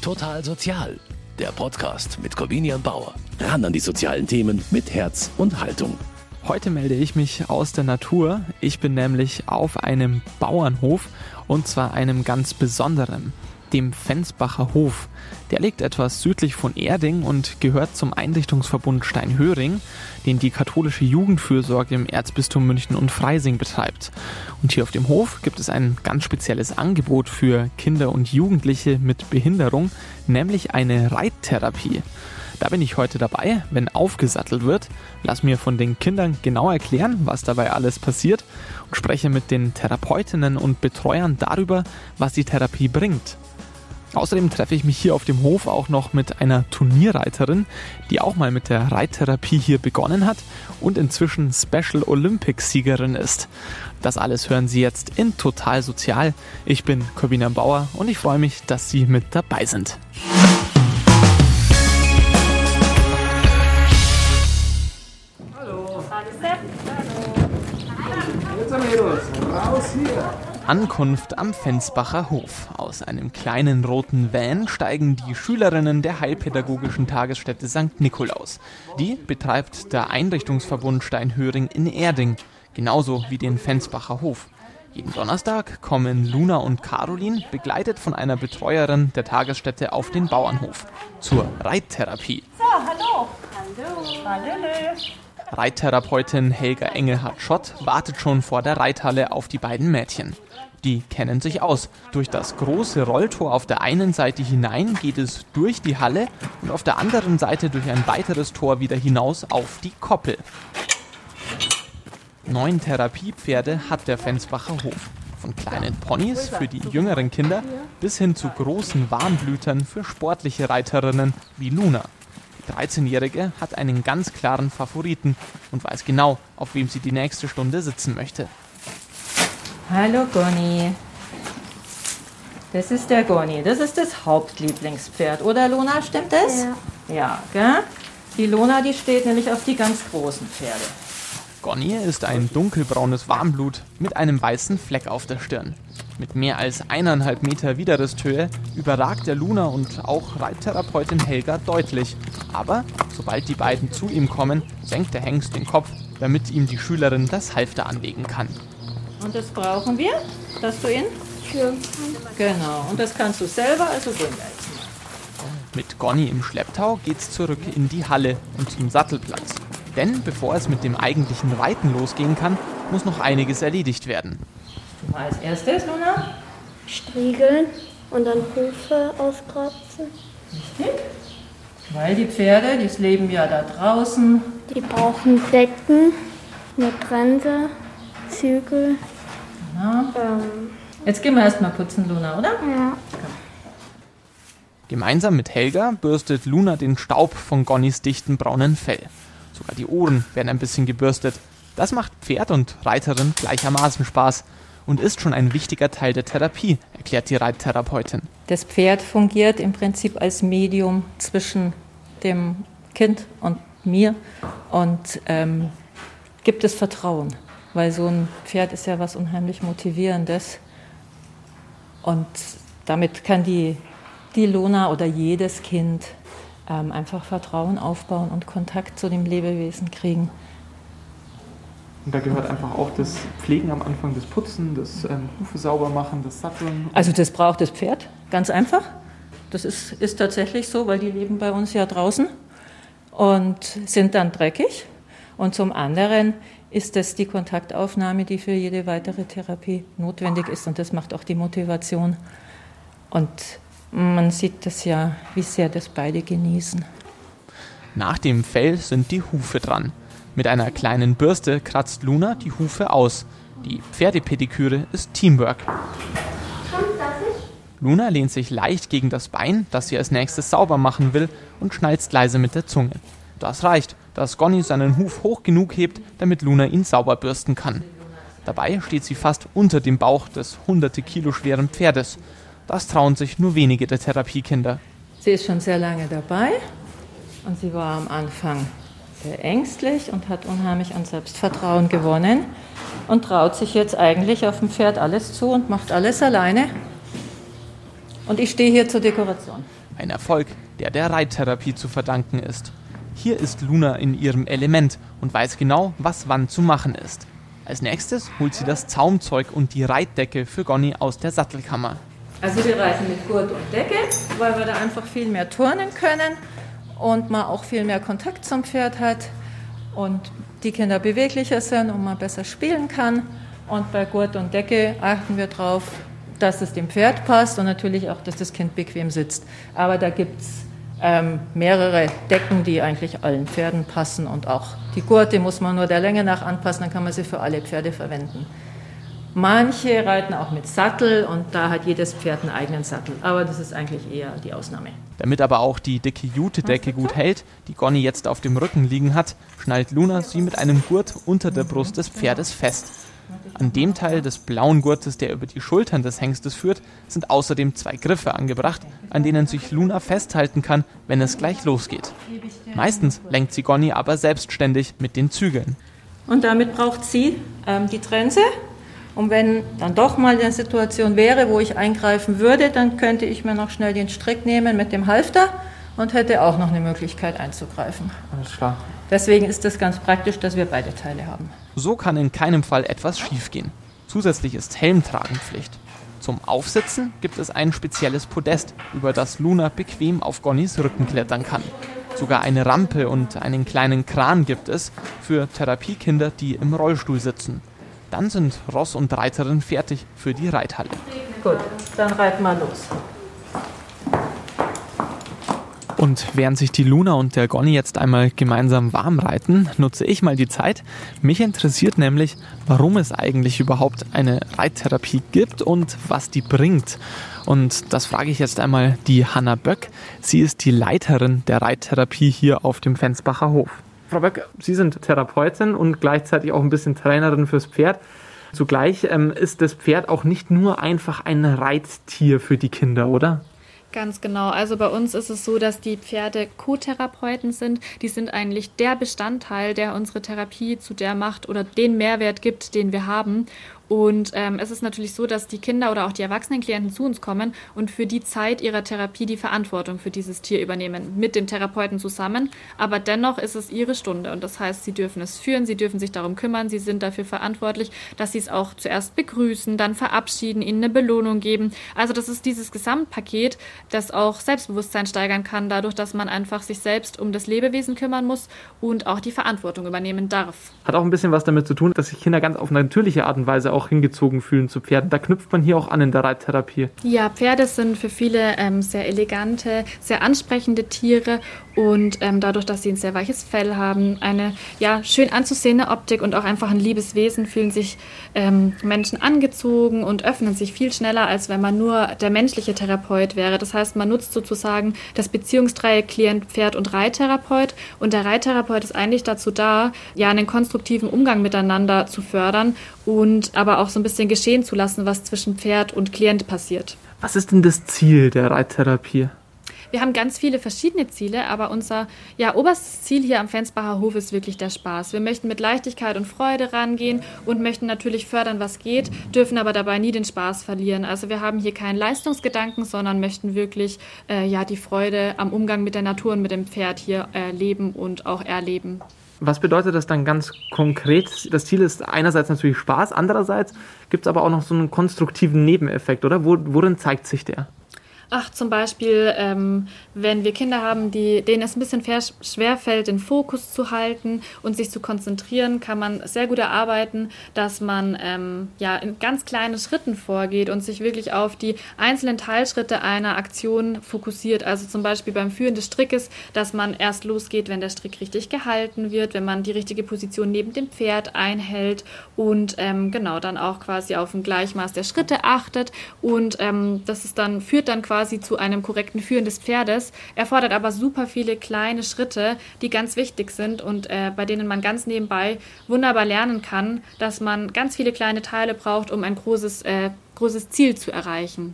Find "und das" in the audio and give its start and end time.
159.22-159.46, 162.90-163.14, 250.66-250.92, 417.44-418.06, 454.30-454.60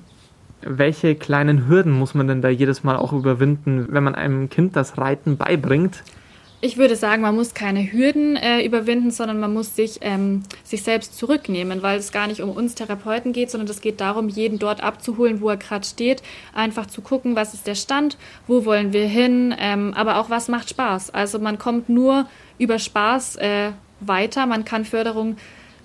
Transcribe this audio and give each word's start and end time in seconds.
Welche 0.62 1.16
kleinen 1.16 1.66
Hürden 1.66 1.90
muss 1.90 2.14
man 2.14 2.28
denn 2.28 2.42
da 2.42 2.48
jedes 2.48 2.84
Mal 2.84 2.94
auch 2.94 3.12
überwinden, 3.12 3.88
wenn 3.90 4.04
man 4.04 4.14
einem 4.14 4.48
Kind 4.48 4.76
das 4.76 4.98
Reiten 4.98 5.36
beibringt? 5.36 6.04
Ich 6.62 6.78
würde 6.78 6.96
sagen, 6.96 7.20
man 7.20 7.34
muss 7.34 7.52
keine 7.52 7.92
Hürden 7.92 8.36
äh, 8.36 8.64
überwinden, 8.64 9.10
sondern 9.10 9.38
man 9.38 9.52
muss 9.52 9.76
sich, 9.76 9.98
ähm, 10.00 10.42
sich 10.64 10.82
selbst 10.82 11.18
zurücknehmen, 11.18 11.82
weil 11.82 11.98
es 11.98 12.12
gar 12.12 12.26
nicht 12.26 12.40
um 12.40 12.50
uns 12.50 12.74
Therapeuten 12.74 13.34
geht, 13.34 13.50
sondern 13.50 13.68
es 13.68 13.82
geht 13.82 14.00
darum, 14.00 14.28
jeden 14.28 14.58
dort 14.58 14.82
abzuholen, 14.82 15.42
wo 15.42 15.50
er 15.50 15.58
gerade 15.58 15.86
steht. 15.86 16.22
Einfach 16.54 16.86
zu 16.86 17.02
gucken, 17.02 17.36
was 17.36 17.52
ist 17.52 17.66
der 17.66 17.74
Stand, 17.74 18.16
wo 18.46 18.64
wollen 18.64 18.94
wir 18.94 19.06
hin, 19.06 19.54
ähm, 19.58 19.92
aber 19.94 20.16
auch 20.18 20.30
was 20.30 20.48
macht 20.48 20.70
Spaß. 20.70 21.10
Also 21.10 21.38
man 21.38 21.58
kommt 21.58 21.90
nur 21.90 22.26
über 22.58 22.78
Spaß 22.78 23.36
äh, 23.36 23.72
weiter. 24.00 24.46
Man 24.46 24.64
kann 24.64 24.86
Förderung 24.86 25.36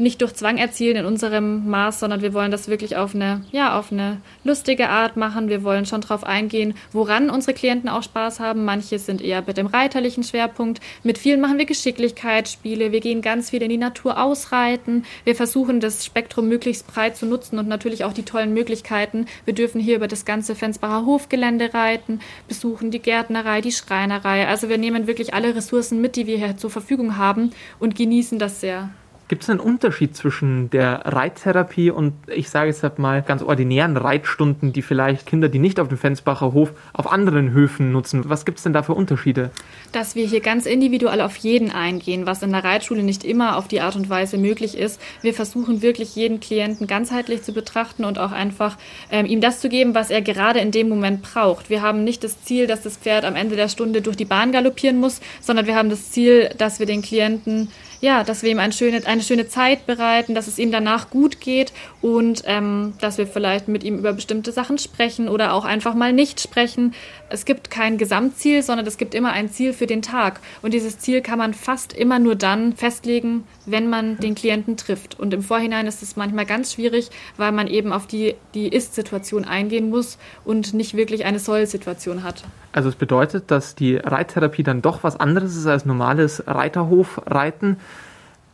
nicht 0.02 0.22
durch 0.22 0.34
Zwang 0.34 0.58
erzielen 0.58 0.98
in 0.98 1.06
unserem 1.06 1.70
Maß, 1.70 2.00
sondern 2.00 2.22
wir 2.22 2.34
wollen 2.34 2.52
das 2.52 2.68
wirklich 2.68 2.98
auf 2.98 3.16
eine, 3.16 3.46
ja, 3.52 3.78
auf 3.78 3.92
eine 3.92 4.18
lustige 4.44 4.90
Art 4.90 5.16
machen. 5.16 5.50
Wir 5.50 5.64
wollen 5.64 5.86
schon 5.86 6.02
darauf 6.02 6.24
eingehen, 6.24 6.74
woran 6.92 7.30
unsere 7.30 7.54
Klienten 7.54 7.90
auch 7.90 8.04
Spaß 8.04 8.40
haben. 8.40 8.66
Manche 8.66 9.00
sind 9.00 9.22
eher 9.22 9.44
mit 9.46 9.58
dem 9.58 9.68
reiterlichen 9.68 10.24
Schwerpunkt. 10.24 10.82
Mit 11.04 11.18
vielen 11.18 11.40
machen 11.40 11.58
wir 11.58 11.66
Geschicklichkeitsspiele. 11.66 12.92
Wir 12.92 13.00
gehen 13.00 13.22
ganz 13.22 13.52
viel 13.52 13.62
in 13.62 13.70
die 13.70 13.78
Natur 13.78 14.22
ausreiten. 14.22 15.06
Wir 15.24 15.36
versuchen, 15.36 15.80
das 15.80 16.06
Spektrum 16.06 16.48
möglichst 16.48 16.88
breit 16.88 17.16
zu 17.16 17.26
nutzen 17.26 17.60
und 17.60 17.68
natürlich 17.68 18.04
auch 18.04 18.14
die 18.14 18.24
tollen 18.24 18.54
Möglichkeiten. 18.54 19.28
Wir 19.46 19.54
dürfen 19.54 19.80
hier 19.80 19.96
über 19.96 20.08
das 20.08 20.26
ganze 20.26 20.56
Fensbacher 20.56 21.06
Hofgelände 21.06 21.74
reiten, 21.74 22.20
besuchen 22.48 22.92
die 22.92 23.00
Gärtnerei, 23.00 23.62
die 23.62 23.72
Schreinerei. 23.72 24.48
Also 24.48 24.70
wir 24.70 24.78
nehmen 24.78 25.08
wirklich 25.08 25.34
alle 25.34 25.56
Ressourcen 25.56 26.02
mit, 26.02 26.16
die 26.16 26.28
wir 26.28 26.38
hier 26.38 26.58
zur 26.58 26.70
Verfügung 26.70 27.18
haben 27.18 27.52
und 27.80 27.96
genießen 27.96 28.40
das 28.40 28.62
sehr. 28.62 28.90
Gibt 29.32 29.44
es 29.44 29.50
einen 29.50 29.62
Unterschied 29.62 30.14
zwischen 30.14 30.70
der 30.72 31.04
Reittherapie 31.06 31.90
und 31.90 32.12
ich 32.28 32.50
sage 32.50 32.68
jetzt 32.68 32.84
halt 32.84 33.00
mal 33.00 33.22
ganz 33.22 33.42
ordinären 33.42 33.96
Reitstunden, 33.96 34.74
die 34.74 34.82
vielleicht 34.82 35.26
Kinder, 35.26 35.48
die 35.48 35.58
nicht 35.58 35.80
auf 35.80 35.88
dem 35.88 35.98
Fensbacher 35.98 36.52
Hof, 36.52 36.74
auf 36.92 37.10
anderen 37.10 37.52
Höfen 37.52 37.94
nutzen? 37.94 38.24
Was 38.28 38.44
gibt 38.44 38.58
es 38.58 38.66
denn 38.66 38.74
da 38.74 38.84
für 38.84 38.94
Unterschiede? 38.94 39.52
Dass 39.94 40.16
wir 40.16 40.28
hier 40.28 40.42
ganz 40.42 40.66
individuell 40.66 41.22
auf 41.22 41.38
jeden 41.38 41.72
eingehen, 41.72 42.26
was 42.26 42.44
in 42.44 42.52
der 42.52 42.66
Reitschule 42.66 43.04
nicht 43.04 43.24
immer 43.24 43.56
auf 43.56 43.70
die 43.70 43.80
Art 43.80 43.96
und 43.96 44.10
Weise 44.10 44.38
möglich 44.38 44.78
ist. 44.78 45.00
Wir 45.22 45.34
versuchen 45.34 45.82
wirklich 45.82 46.14
jeden 46.18 46.42
Klienten 46.42 46.86
ganzheitlich 46.86 47.42
zu 47.42 47.54
betrachten 47.54 48.04
und 48.04 48.20
auch 48.20 48.34
einfach 48.34 48.78
ähm, 49.12 49.26
ihm 49.26 49.40
das 49.40 49.62
zu 49.62 49.70
geben, 49.70 49.96
was 49.96 50.10
er 50.10 50.22
gerade 50.22 50.60
in 50.60 50.72
dem 50.72 50.90
Moment 50.90 51.22
braucht. 51.22 51.70
Wir 51.70 51.82
haben 51.82 52.04
nicht 52.04 52.26
das 52.26 52.44
Ziel, 52.44 52.68
dass 52.68 52.82
das 52.82 52.98
Pferd 52.98 53.24
am 53.24 53.38
Ende 53.38 53.56
der 53.56 53.70
Stunde 53.70 54.02
durch 54.02 54.18
die 54.18 54.26
Bahn 54.26 54.52
galoppieren 54.52 55.00
muss, 55.00 55.22
sondern 55.40 55.68
wir 55.68 55.76
haben 55.78 55.90
das 55.90 56.12
Ziel, 56.12 56.50
dass 56.58 56.80
wir 56.80 56.86
den 56.86 57.02
Klienten 57.02 57.70
ja, 58.02 58.24
dass 58.24 58.42
wir 58.42 58.50
ihm 58.50 58.60
eine 58.60 58.74
schöne, 58.74 59.06
eine 59.06 59.22
schöne 59.22 59.48
Zeit 59.48 59.86
bereiten, 59.86 60.34
dass 60.34 60.48
es 60.48 60.58
ihm 60.58 60.72
danach 60.72 61.12
gut 61.12 61.40
geht 61.40 61.72
und 62.02 62.42
ähm, 62.46 62.94
dass 63.00 63.20
wir 63.20 63.28
vielleicht 63.28 63.68
mit 63.68 63.84
ihm 63.84 64.00
über 64.00 64.12
bestimmte 64.12 64.52
Sachen 64.52 64.80
sprechen 64.80 65.30
oder 65.30 65.54
auch 65.54 65.66
einfach 65.66 65.94
mal 65.94 66.12
nicht 66.12 66.42
sprechen. 66.42 66.96
Es 67.30 67.46
gibt 67.46 67.70
kein 67.70 68.00
Gesamtziel, 68.00 68.64
sondern 68.64 68.88
es 68.88 68.98
gibt 68.98 69.14
immer 69.14 69.32
ein 69.32 69.52
Ziel 69.52 69.72
für 69.72 69.86
den 69.86 70.02
Tag. 70.02 70.40
Und 70.64 70.74
dieses 70.74 70.98
Ziel 70.98 71.22
kann 71.22 71.38
man 71.38 71.54
fast 71.54 71.94
immer 71.94 72.18
nur 72.18 72.36
dann 72.36 72.76
festlegen, 72.76 73.44
wenn 73.68 73.88
man 73.88 74.18
den 74.18 74.34
Klienten 74.34 74.78
trifft. 74.78 75.20
Und 75.20 75.32
im 75.34 75.44
Vorhinein 75.44 75.86
ist 75.86 76.02
es 76.02 76.16
manchmal 76.16 76.48
ganz 76.48 76.74
schwierig, 76.74 77.10
weil 77.38 77.52
man 77.52 77.68
eben 77.68 77.94
auf 77.94 78.08
die, 78.08 78.34
die 78.56 78.68
Ist-Situation 78.68 79.46
eingehen 79.46 79.90
muss 79.90 80.18
und 80.44 80.74
nicht 80.74 80.98
wirklich 80.98 81.24
eine 81.26 81.40
Soll-Situation 81.40 82.24
hat. 82.24 82.44
Also 82.72 82.90
es 82.90 82.96
bedeutet, 82.96 83.52
dass 83.52 83.76
die 83.76 83.98
Reittherapie 83.98 84.64
dann 84.64 84.82
doch 84.82 85.04
was 85.04 85.20
anderes 85.20 85.56
ist 85.56 85.68
als 85.68 85.86
normales 85.86 86.44
Reiterhofreiten. 86.48 87.78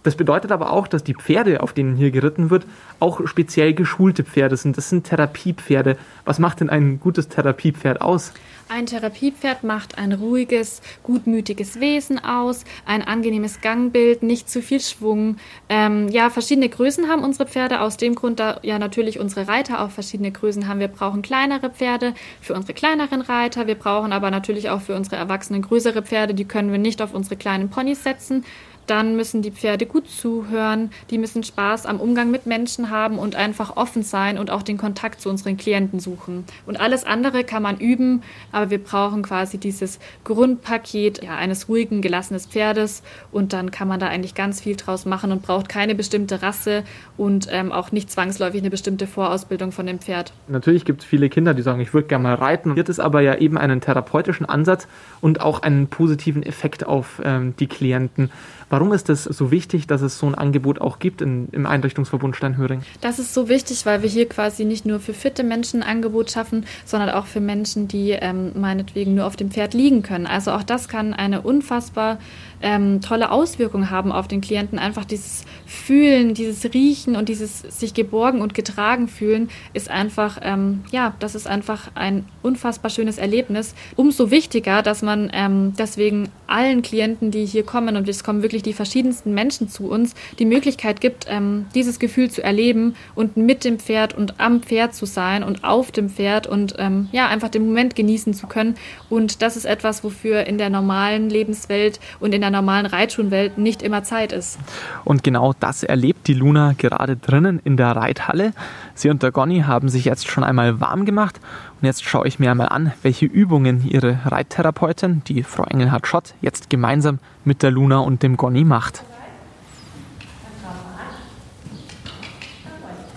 Das 0.04 0.16
bedeutet 0.16 0.52
aber 0.52 0.72
auch, 0.72 0.88
dass 0.88 1.04
die 1.04 1.16
Pferde, 1.16 1.62
auf 1.62 1.74
denen 1.74 1.96
hier 1.96 2.12
geritten 2.12 2.50
wird, 2.50 2.66
auch 3.00 3.28
speziell 3.28 3.74
geschulte 3.74 4.24
Pferde 4.24 4.56
sind. 4.56 4.78
Das 4.78 4.90
sind 4.90 5.06
Therapiepferde. 5.06 5.98
Was 6.24 6.40
macht 6.40 6.62
denn 6.62 6.70
ein 6.70 7.00
gutes 7.00 7.28
Therapiepferd 7.28 8.02
aus? 8.02 8.34
Ein 8.70 8.86
Therapiepferd 8.86 9.64
macht 9.64 9.98
ein 9.98 10.12
ruhiges, 10.12 10.82
gutmütiges 11.04 11.80
Wesen 11.80 12.22
aus, 12.22 12.66
ein 12.86 13.02
angenehmes 13.02 13.62
Gangbild, 13.62 14.24
nicht 14.24 14.50
zu 14.50 14.62
viel 14.62 14.82
Schwung. 14.82 15.38
Ähm, 15.70 16.10
ja, 16.10 16.30
verschiedene 16.30 16.68
Größen 16.68 17.08
haben 17.08 17.24
unsere 17.24 17.48
Pferde. 17.48 17.80
Aus 17.80 17.96
dem 17.96 18.16
Grund, 18.16 18.42
da 18.42 18.60
ja 18.64 18.78
natürlich 18.78 19.20
unsere 19.20 19.48
Reiter 19.48 19.82
auch 19.82 19.92
verschiedene 19.92 20.32
Größen 20.32 20.68
haben. 20.68 20.82
Wir 20.82 20.90
brauchen 20.90 21.22
kleinere 21.22 21.70
Pferde 21.70 22.14
für 22.42 22.56
unsere 22.56 22.74
kleineren 22.74 23.22
Reiter. 23.22 23.68
Wir 23.68 23.76
brauchen 23.76 24.12
aber 24.12 24.32
natürlich 24.32 24.70
auch 24.70 24.82
für 24.82 24.96
unsere 24.96 25.16
Erwachsenen 25.16 25.62
größere 25.62 26.02
Pferde. 26.02 26.34
Die 26.34 26.46
können 26.46 26.72
wir 26.72 26.80
nicht 26.80 27.02
auf 27.02 27.14
unsere 27.14 27.38
kleinen 27.38 27.70
Ponys 27.70 28.04
setzen. 28.04 28.44
Dann 28.88 29.16
müssen 29.16 29.42
die 29.44 29.52
Pferde 29.52 29.86
gut 29.86 30.10
zuhören, 30.10 30.90
die 31.12 31.20
müssen 31.20 31.44
Spaß 31.44 31.86
am 31.86 32.00
Umgang 32.00 32.32
mit 32.32 32.48
Menschen 32.48 32.90
haben 32.90 33.20
und 33.20 33.36
einfach 33.36 33.78
offen 33.78 34.02
sein 34.02 34.40
und 34.40 34.50
auch 34.50 34.64
den 34.64 34.78
Kontakt 34.78 35.22
zu 35.22 35.30
unseren 35.30 35.58
Klienten 35.58 36.00
suchen. 36.00 36.46
Und 36.66 36.80
alles 36.80 37.04
andere 37.06 37.44
kann 37.44 37.62
man 37.62 37.78
üben, 37.78 38.24
aber 38.52 38.72
wir 38.72 38.84
brauchen 38.84 39.22
quasi 39.22 39.58
dieses 39.58 40.00
Grundpaket 40.24 41.24
ja, 41.24 41.36
eines 41.36 41.70
ruhigen, 41.70 42.02
gelassenen 42.02 42.40
Pferdes 42.40 43.04
und 43.32 43.54
dann 43.54 43.72
kann 43.72 43.88
man 43.88 44.00
da 44.00 44.08
eigentlich 44.08 44.34
ganz 44.36 44.62
viel 44.62 44.76
draus 44.76 45.06
machen 45.06 45.32
und 45.32 45.44
braucht 45.44 45.70
keine 45.70 45.94
bestimmte 45.94 46.42
Rasse 46.42 46.84
und 47.16 47.48
ähm, 47.52 47.72
auch 47.72 47.92
nicht 47.92 48.10
zwangsläufig 48.10 48.62
eine 48.62 48.70
bestimmte 48.70 49.06
Vorausbildung 49.06 49.72
von 49.72 49.86
dem 49.86 50.00
Pferd. 50.00 50.34
Natürlich 50.48 50.86
gibt 50.86 51.02
es 51.02 51.08
viele 51.08 51.30
Kinder, 51.30 51.54
die 51.54 51.62
sagen, 51.62 51.80
ich 51.80 51.94
würde 51.94 52.08
gerne 52.08 52.24
mal 52.24 52.36
reiten. 52.36 52.74
Hier 52.74 52.88
es 52.88 53.00
aber 53.00 53.22
ja 53.22 53.36
eben 53.36 53.58
einen 53.58 53.82
therapeutischen 53.82 54.46
Ansatz 54.46 54.88
und 55.22 55.42
auch 55.42 55.62
einen 55.62 55.88
positiven 55.88 56.44
Effekt 56.44 56.86
auf 56.86 57.22
ähm, 57.24 57.56
die 57.60 57.68
Klienten. 57.68 58.32
Warum 58.70 58.92
ist 58.92 59.10
es 59.10 59.24
so 59.24 59.50
wichtig, 59.50 59.88
dass 59.88 60.02
es 60.02 60.20
so 60.20 60.28
ein 60.28 60.36
Angebot 60.36 60.82
auch 60.82 61.00
gibt 61.00 61.22
in, 61.22 61.48
im 61.52 61.66
Einrichtungsverbund 61.66 62.36
Steinhöring? 62.36 62.82
Das 63.00 63.18
ist 63.18 63.34
so 63.34 63.48
wichtig, 63.48 63.86
weil 63.86 64.02
wir 64.02 64.10
hier 64.10 64.28
quasi 64.28 64.66
nicht 64.66 64.86
nur 64.86 65.00
für 65.00 65.14
fitte 65.14 65.44
Menschen 65.44 65.84
ein 65.84 65.98
Angebot 65.98 66.32
schaffen, 66.32 66.66
sondern 66.84 67.10
auch 67.12 67.28
für 67.28 67.40
Menschen, 67.40 67.88
die 67.88 68.12
ähm, 68.12 68.52
meinetwegen 68.56 69.16
nur 69.16 69.26
auf 69.26 69.38
dem 69.38 69.52
Pferd 69.52 69.74
liegen 69.74 70.04
können. 70.04 70.28
Also 70.28 70.52
auch 70.52 70.64
das 70.64 70.90
kann 70.90 71.14
eine 71.14 71.42
unfassbar 71.42 72.20
ähm, 72.62 73.02
tolle 73.02 73.32
Auswirkungen 73.32 73.90
haben 73.90 74.12
auf 74.12 74.28
den 74.28 74.42
Klienten. 74.42 74.80
Einfach 74.80 75.06
dieses 75.06 75.46
Fühlen, 75.66 76.34
dieses 76.34 76.74
Riechen 76.74 77.16
und 77.16 77.30
dieses 77.30 77.60
sich 77.60 77.94
geborgen 77.94 78.42
und 78.42 78.54
getragen 78.54 79.08
fühlen 79.08 79.50
ist 79.74 79.90
einfach, 79.90 80.40
ähm, 80.42 80.84
ja, 80.92 81.14
das 81.20 81.36
ist 81.36 81.48
einfach 81.48 81.90
ein 81.96 82.26
unfassbar 82.42 82.90
schönes 82.90 83.18
Erlebnis. 83.18 83.76
Umso 83.96 84.32
wichtiger, 84.32 84.82
dass 84.82 85.02
man 85.02 85.30
ähm, 85.34 85.74
deswegen 85.78 86.30
allen 86.48 86.82
Klienten, 86.82 87.32
die 87.32 87.46
hier 87.46 87.64
kommen, 87.64 87.96
und 87.98 88.08
es 88.08 88.24
kommen 88.24 88.42
wirklich 88.42 88.64
die 88.64 88.74
verschiedensten 88.74 89.34
Menschen 89.34 89.70
zu 89.70 89.90
uns, 89.90 90.16
die 90.40 90.46
Möglichkeit 90.46 91.02
gibt, 91.02 91.26
ähm, 91.30 91.66
dieses 91.76 92.00
Gefühl 92.00 92.32
zu 92.32 92.44
erleben 92.44 92.96
und 93.16 93.38
mit 93.38 93.64
dem 93.64 93.80
Pferd 93.80 94.18
und 94.18 94.40
am 94.40 94.62
Pferd 94.62 94.96
zu 94.96 95.06
sein 95.06 95.44
und 95.44 95.64
auf 95.64 95.92
dem 95.92 96.10
Pferd 96.10 96.48
und 96.48 96.76
ähm, 96.78 97.10
ja, 97.12 97.28
einfach 97.28 97.50
den 97.50 97.66
Moment 97.66 97.96
genießen 97.96 98.34
zu 98.34 98.48
können. 98.48 98.76
Und 99.10 99.42
das 99.42 99.58
ist 99.58 99.66
etwas, 99.66 100.04
wofür 100.04 100.46
in 100.46 100.58
der 100.58 100.70
normalen 100.70 101.30
Lebenswelt 101.30 102.00
und 102.20 102.34
in 102.34 102.42
der 102.42 102.47
normalen 102.50 102.86
Reitschulenwelt 102.86 103.58
nicht 103.58 103.82
immer 103.82 104.04
Zeit 104.04 104.32
ist. 104.32 104.60
Und 105.04 105.24
genau 105.24 105.54
das 105.60 105.84
erlebt 105.84 106.28
die 106.28 106.34
Luna 106.34 106.74
gerade 106.78 107.16
drinnen 107.16 107.60
in 107.64 107.78
der 107.78 107.96
Reithalle. 107.96 108.54
Sie 108.96 109.10
und 109.10 109.24
der 109.24 109.32
Gonny 109.32 109.62
haben 109.62 109.90
sich 109.90 110.06
jetzt 110.06 110.28
schon 110.28 110.44
einmal 110.44 110.80
warm 110.80 111.06
gemacht 111.06 111.40
und 111.80 111.86
jetzt 111.86 112.04
schaue 112.04 112.28
ich 112.28 112.40
mir 112.40 112.52
einmal 112.52 112.70
an, 112.70 112.94
welche 113.04 113.26
Übungen 113.26 113.88
ihre 113.88 114.20
Reittherapeutin, 114.26 115.22
die 115.28 115.44
Frau 115.44 115.64
Engelhardt 115.64 116.08
Schott, 116.08 116.34
jetzt 116.42 116.70
gemeinsam 116.70 117.20
mit 117.46 117.64
der 117.64 117.72
Luna 117.72 118.00
und 118.00 118.24
dem 118.24 118.38
Gonny 118.38 118.64
macht. 118.64 119.04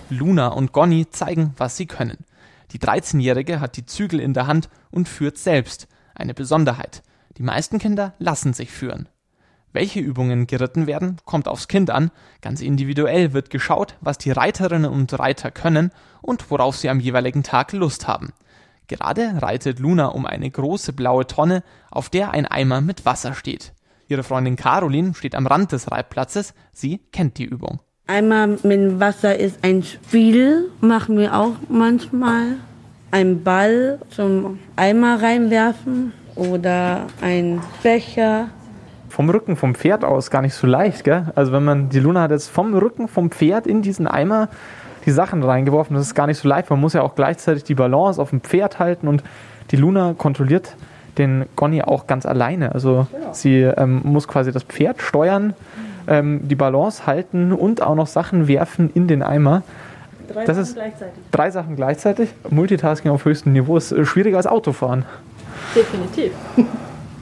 Luna 0.09 0.47
und 0.47 0.73
Gonny 0.73 1.09
zeigen, 1.09 1.53
was 1.57 1.77
sie 1.77 1.85
können. 1.85 2.17
Die 2.71 2.79
13-Jährige 2.79 3.59
hat 3.59 3.77
die 3.77 3.85
Zügel 3.85 4.19
in 4.19 4.33
der 4.33 4.47
Hand 4.47 4.69
und 4.91 5.09
führt 5.09 5.37
selbst. 5.37 5.87
Eine 6.13 6.33
Besonderheit. 6.33 7.01
Die 7.37 7.43
meisten 7.43 7.79
Kinder 7.79 8.13
lassen 8.19 8.53
sich 8.53 8.71
führen. 8.71 9.07
Welche 9.73 9.99
Übungen 9.99 10.47
geritten 10.47 10.85
werden, 10.85 11.17
kommt 11.25 11.47
aufs 11.47 11.67
Kind 11.67 11.89
an. 11.89 12.11
Ganz 12.41 12.61
individuell 12.61 13.33
wird 13.33 13.49
geschaut, 13.49 13.95
was 14.01 14.17
die 14.17 14.31
Reiterinnen 14.31 14.91
und 14.91 15.17
Reiter 15.17 15.49
können 15.51 15.91
und 16.21 16.51
worauf 16.51 16.75
sie 16.75 16.89
am 16.89 16.99
jeweiligen 16.99 17.43
Tag 17.43 17.71
Lust 17.71 18.07
haben. 18.07 18.33
Gerade 18.87 19.41
reitet 19.41 19.79
Luna 19.79 20.07
um 20.07 20.25
eine 20.25 20.51
große 20.51 20.91
blaue 20.91 21.25
Tonne, 21.25 21.63
auf 21.89 22.09
der 22.09 22.31
ein 22.31 22.45
Eimer 22.45 22.81
mit 22.81 23.05
Wasser 23.05 23.33
steht. 23.33 23.71
Ihre 24.09 24.23
Freundin 24.23 24.57
Caroline 24.57 25.13
steht 25.13 25.35
am 25.35 25.47
Rand 25.47 25.71
des 25.71 25.89
Reitplatzes. 25.89 26.53
Sie 26.73 26.99
kennt 27.13 27.37
die 27.37 27.45
Übung. 27.45 27.79
Eimer 28.07 28.47
mit 28.47 28.99
Wasser 28.99 29.39
ist 29.39 29.63
ein 29.63 29.83
Spiel, 29.83 30.69
machen 30.81 31.17
wir 31.17 31.33
auch 31.33 31.53
manchmal. 31.69 32.57
Ein 33.11 33.43
Ball 33.43 33.99
zum 34.09 34.59
Eimer 34.75 35.21
reinwerfen 35.21 36.11
oder 36.35 37.07
ein 37.21 37.61
Becher 37.83 38.49
vom 39.11 39.29
Rücken 39.29 39.55
vom 39.55 39.75
Pferd 39.75 40.03
aus 40.03 40.31
gar 40.31 40.41
nicht 40.41 40.53
so 40.53 40.65
leicht, 40.65 41.03
gell? 41.03 41.25
Also 41.35 41.51
wenn 41.51 41.63
man, 41.63 41.89
die 41.89 41.99
Luna 41.99 42.21
hat 42.21 42.31
jetzt 42.31 42.49
vom 42.49 42.73
Rücken 42.73 43.07
vom 43.07 43.29
Pferd 43.29 43.67
in 43.67 43.81
diesen 43.81 44.07
Eimer 44.07 44.47
die 45.05 45.11
Sachen 45.11 45.43
reingeworfen, 45.43 45.95
das 45.95 46.07
ist 46.07 46.15
gar 46.15 46.27
nicht 46.27 46.37
so 46.37 46.47
leicht. 46.47 46.69
Man 46.69 46.79
muss 46.79 46.93
ja 46.93 47.01
auch 47.01 47.15
gleichzeitig 47.15 47.63
die 47.63 47.75
Balance 47.75 48.21
auf 48.21 48.29
dem 48.29 48.41
Pferd 48.41 48.79
halten 48.79 49.07
und 49.07 49.23
die 49.71 49.75
Luna 49.75 50.15
kontrolliert 50.17 50.75
den 51.17 51.45
Gonny 51.55 51.81
auch 51.81 52.07
ganz 52.07 52.25
alleine. 52.25 52.73
Also 52.73 53.07
ja. 53.11 53.33
sie 53.33 53.61
ähm, 53.61 54.01
muss 54.03 54.27
quasi 54.27 54.51
das 54.51 54.63
Pferd 54.63 55.01
steuern, 55.01 55.53
ähm, 56.07 56.47
die 56.47 56.55
Balance 56.55 57.05
halten 57.05 57.51
und 57.51 57.81
auch 57.81 57.95
noch 57.95 58.07
Sachen 58.07 58.47
werfen 58.47 58.89
in 58.93 59.07
den 59.07 59.21
Eimer. 59.23 59.63
Drei 60.31 60.45
das 60.45 60.55
Sachen 60.55 60.63
ist 60.63 60.75
gleichzeitig. 60.75 61.23
Drei 61.31 61.51
Sachen 61.51 61.75
gleichzeitig. 61.75 62.29
Multitasking 62.49 63.11
auf 63.11 63.25
höchstem 63.25 63.51
Niveau 63.51 63.75
ist 63.75 63.91
äh, 63.91 64.05
schwieriger 64.05 64.37
als 64.37 64.47
Autofahren. 64.47 65.05
Definitiv. 65.75 66.31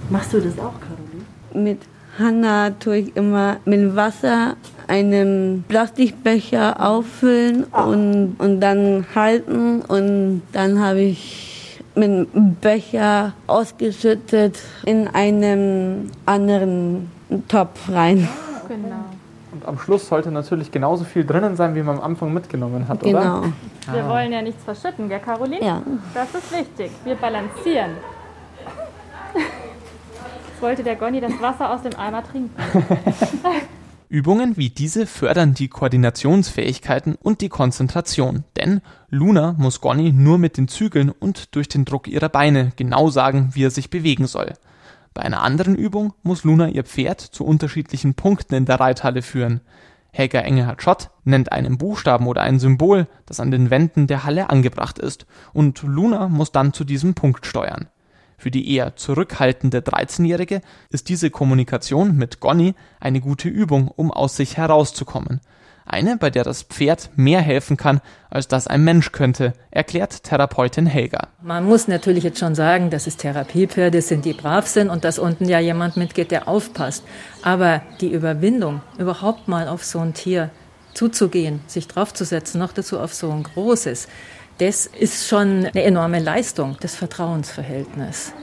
Machst 0.10 0.34
du 0.34 0.40
das 0.40 0.54
auch, 0.60 0.74
Caroline? 0.80 1.09
Mit 1.54 1.80
Hanna 2.18 2.72
tue 2.72 2.98
ich 2.98 3.16
immer 3.16 3.58
mit 3.66 3.96
Wasser 3.96 4.56
einen 4.88 5.64
Plastikbecher 5.68 6.86
auffüllen 6.86 7.64
und, 7.66 8.36
und 8.40 8.60
dann 8.60 9.06
halten 9.16 9.82
und 9.82 10.42
dann 10.52 10.80
habe 10.80 11.02
ich 11.02 11.80
mit 11.96 12.34
dem 12.34 12.56
Becher 12.56 13.34
ausgeschüttet 13.48 14.60
in 14.86 15.08
einen 15.08 16.12
anderen 16.26 17.10
Topf 17.48 17.90
rein. 17.90 18.28
Genau. 18.68 19.06
Und 19.52 19.66
am 19.66 19.80
Schluss 19.80 20.08
sollte 20.08 20.32
natürlich 20.32 20.72
genauso 20.72 21.04
viel 21.04 21.26
drinnen 21.26 21.56
sein, 21.56 21.76
wie 21.76 21.82
man 21.82 21.98
am 21.98 22.04
Anfang 22.04 22.34
mitgenommen 22.34 22.88
hat, 22.88 23.04
oder? 23.04 23.20
Genau. 23.20 23.44
Wir 23.92 24.08
wollen 24.08 24.32
ja 24.32 24.42
nichts 24.42 24.64
verschütten, 24.64 25.10
gell, 25.10 25.20
Caroline? 25.20 25.64
Ja. 25.66 25.82
Das 26.14 26.34
ist 26.36 26.52
wichtig. 26.52 26.92
Wir 27.04 27.16
balancieren. 27.16 27.92
Wollte 30.62 30.84
der 30.84 30.96
Gonny 30.96 31.22
das 31.22 31.40
Wasser 31.40 31.72
aus 31.74 31.82
dem 31.84 31.96
Eimer 31.98 32.24
trinken. 32.24 32.52
Übungen 34.10 34.58
wie 34.58 34.72
diese 34.72 35.06
fördern 35.06 35.54
die 35.54 35.68
Koordinationsfähigkeiten 35.68 37.16
und 37.16 37.42
die 37.42 37.50
Konzentration, 37.50 38.44
denn 38.58 38.82
Luna 39.10 39.54
muss 39.58 39.82
Gonny 39.82 40.12
nur 40.12 40.40
mit 40.40 40.58
den 40.58 40.68
Zügeln 40.68 41.12
und 41.12 41.56
durch 41.56 41.68
den 41.68 41.86
Druck 41.86 42.08
ihrer 42.08 42.30
Beine 42.30 42.72
genau 42.76 43.12
sagen, 43.12 43.52
wie 43.54 43.64
er 43.64 43.70
sich 43.70 43.92
bewegen 43.92 44.26
soll. 44.26 44.54
Bei 45.14 45.22
einer 45.22 45.44
anderen 45.44 45.76
Übung 45.76 46.14
muss 46.24 46.44
Luna 46.44 46.70
ihr 46.70 46.84
Pferd 46.84 47.22
zu 47.22 47.46
unterschiedlichen 47.46 48.16
Punkten 48.16 48.56
in 48.56 48.66
der 48.66 48.80
Reithalle 48.80 49.22
führen. 49.22 49.62
Helga 50.12 50.40
Engelhardt 50.40 50.82
Schott 50.82 51.12
nennt 51.24 51.52
einen 51.52 51.78
Buchstaben 51.78 52.26
oder 52.26 52.42
ein 52.42 52.60
Symbol, 52.60 53.08
das 53.28 53.40
an 53.40 53.52
den 53.52 53.70
Wänden 53.70 54.08
der 54.08 54.24
Halle 54.24 54.50
angebracht 54.50 54.98
ist, 54.98 55.28
und 55.54 55.84
Luna 55.84 56.30
muss 56.30 56.52
dann 56.52 56.74
zu 56.74 56.84
diesem 56.84 57.14
Punkt 57.14 57.46
steuern. 57.46 57.90
Für 58.40 58.52
die 58.52 58.74
eher 58.74 58.96
zurückhaltende 58.96 59.80
13-Jährige 59.80 60.62
ist 60.90 61.10
diese 61.10 61.30
Kommunikation 61.30 62.16
mit 62.16 62.40
Gonny 62.40 62.74
eine 63.02 63.20
gute 63.20 63.50
Übung, 63.50 63.90
um 63.90 64.12
aus 64.12 64.38
sich 64.38 64.56
herauszukommen. 64.56 65.42
Eine, 65.86 66.16
bei 66.16 66.30
der 66.30 66.46
das 66.46 66.64
Pferd 66.64 67.10
mehr 67.18 67.42
helfen 67.42 67.76
kann, 67.76 68.00
als 68.30 68.48
das 68.48 68.68
ein 68.68 68.86
Mensch 68.86 69.12
könnte, 69.12 69.54
erklärt 69.72 70.24
Therapeutin 70.24 70.86
Helga. 70.86 71.28
Man 71.42 71.66
muss 71.66 71.90
natürlich 71.90 72.24
jetzt 72.24 72.40
schon 72.40 72.56
sagen, 72.56 72.90
dass 72.92 73.08
es 73.08 73.18
Therapiepferde 73.18 74.02
sind, 74.02 74.24
die 74.24 74.34
brav 74.34 74.68
sind 74.68 74.90
und 74.90 75.04
dass 75.04 75.20
unten 75.20 75.50
ja 75.50 75.60
jemand 75.60 75.98
mitgeht, 75.98 76.32
der 76.32 76.48
aufpasst. 76.48 77.04
Aber 77.42 77.82
die 78.00 78.14
Überwindung, 78.14 78.82
überhaupt 78.98 79.50
mal 79.50 79.68
auf 79.68 79.84
so 79.84 80.00
ein 80.00 80.14
Tier 80.14 80.50
zuzugehen, 80.94 81.60
sich 81.68 81.88
draufzusetzen, 81.88 82.60
noch 82.60 82.72
dazu 82.72 83.00
auf 83.00 83.14
so 83.14 83.32
ein 83.32 83.44
großes, 83.44 84.08
das 84.60 84.86
ist 84.86 85.28
schon 85.28 85.66
eine 85.66 85.84
enorme 85.84 86.20
Leistung, 86.20 86.78
das 86.82 86.96
Vertrauensverhältnis. 86.96 88.34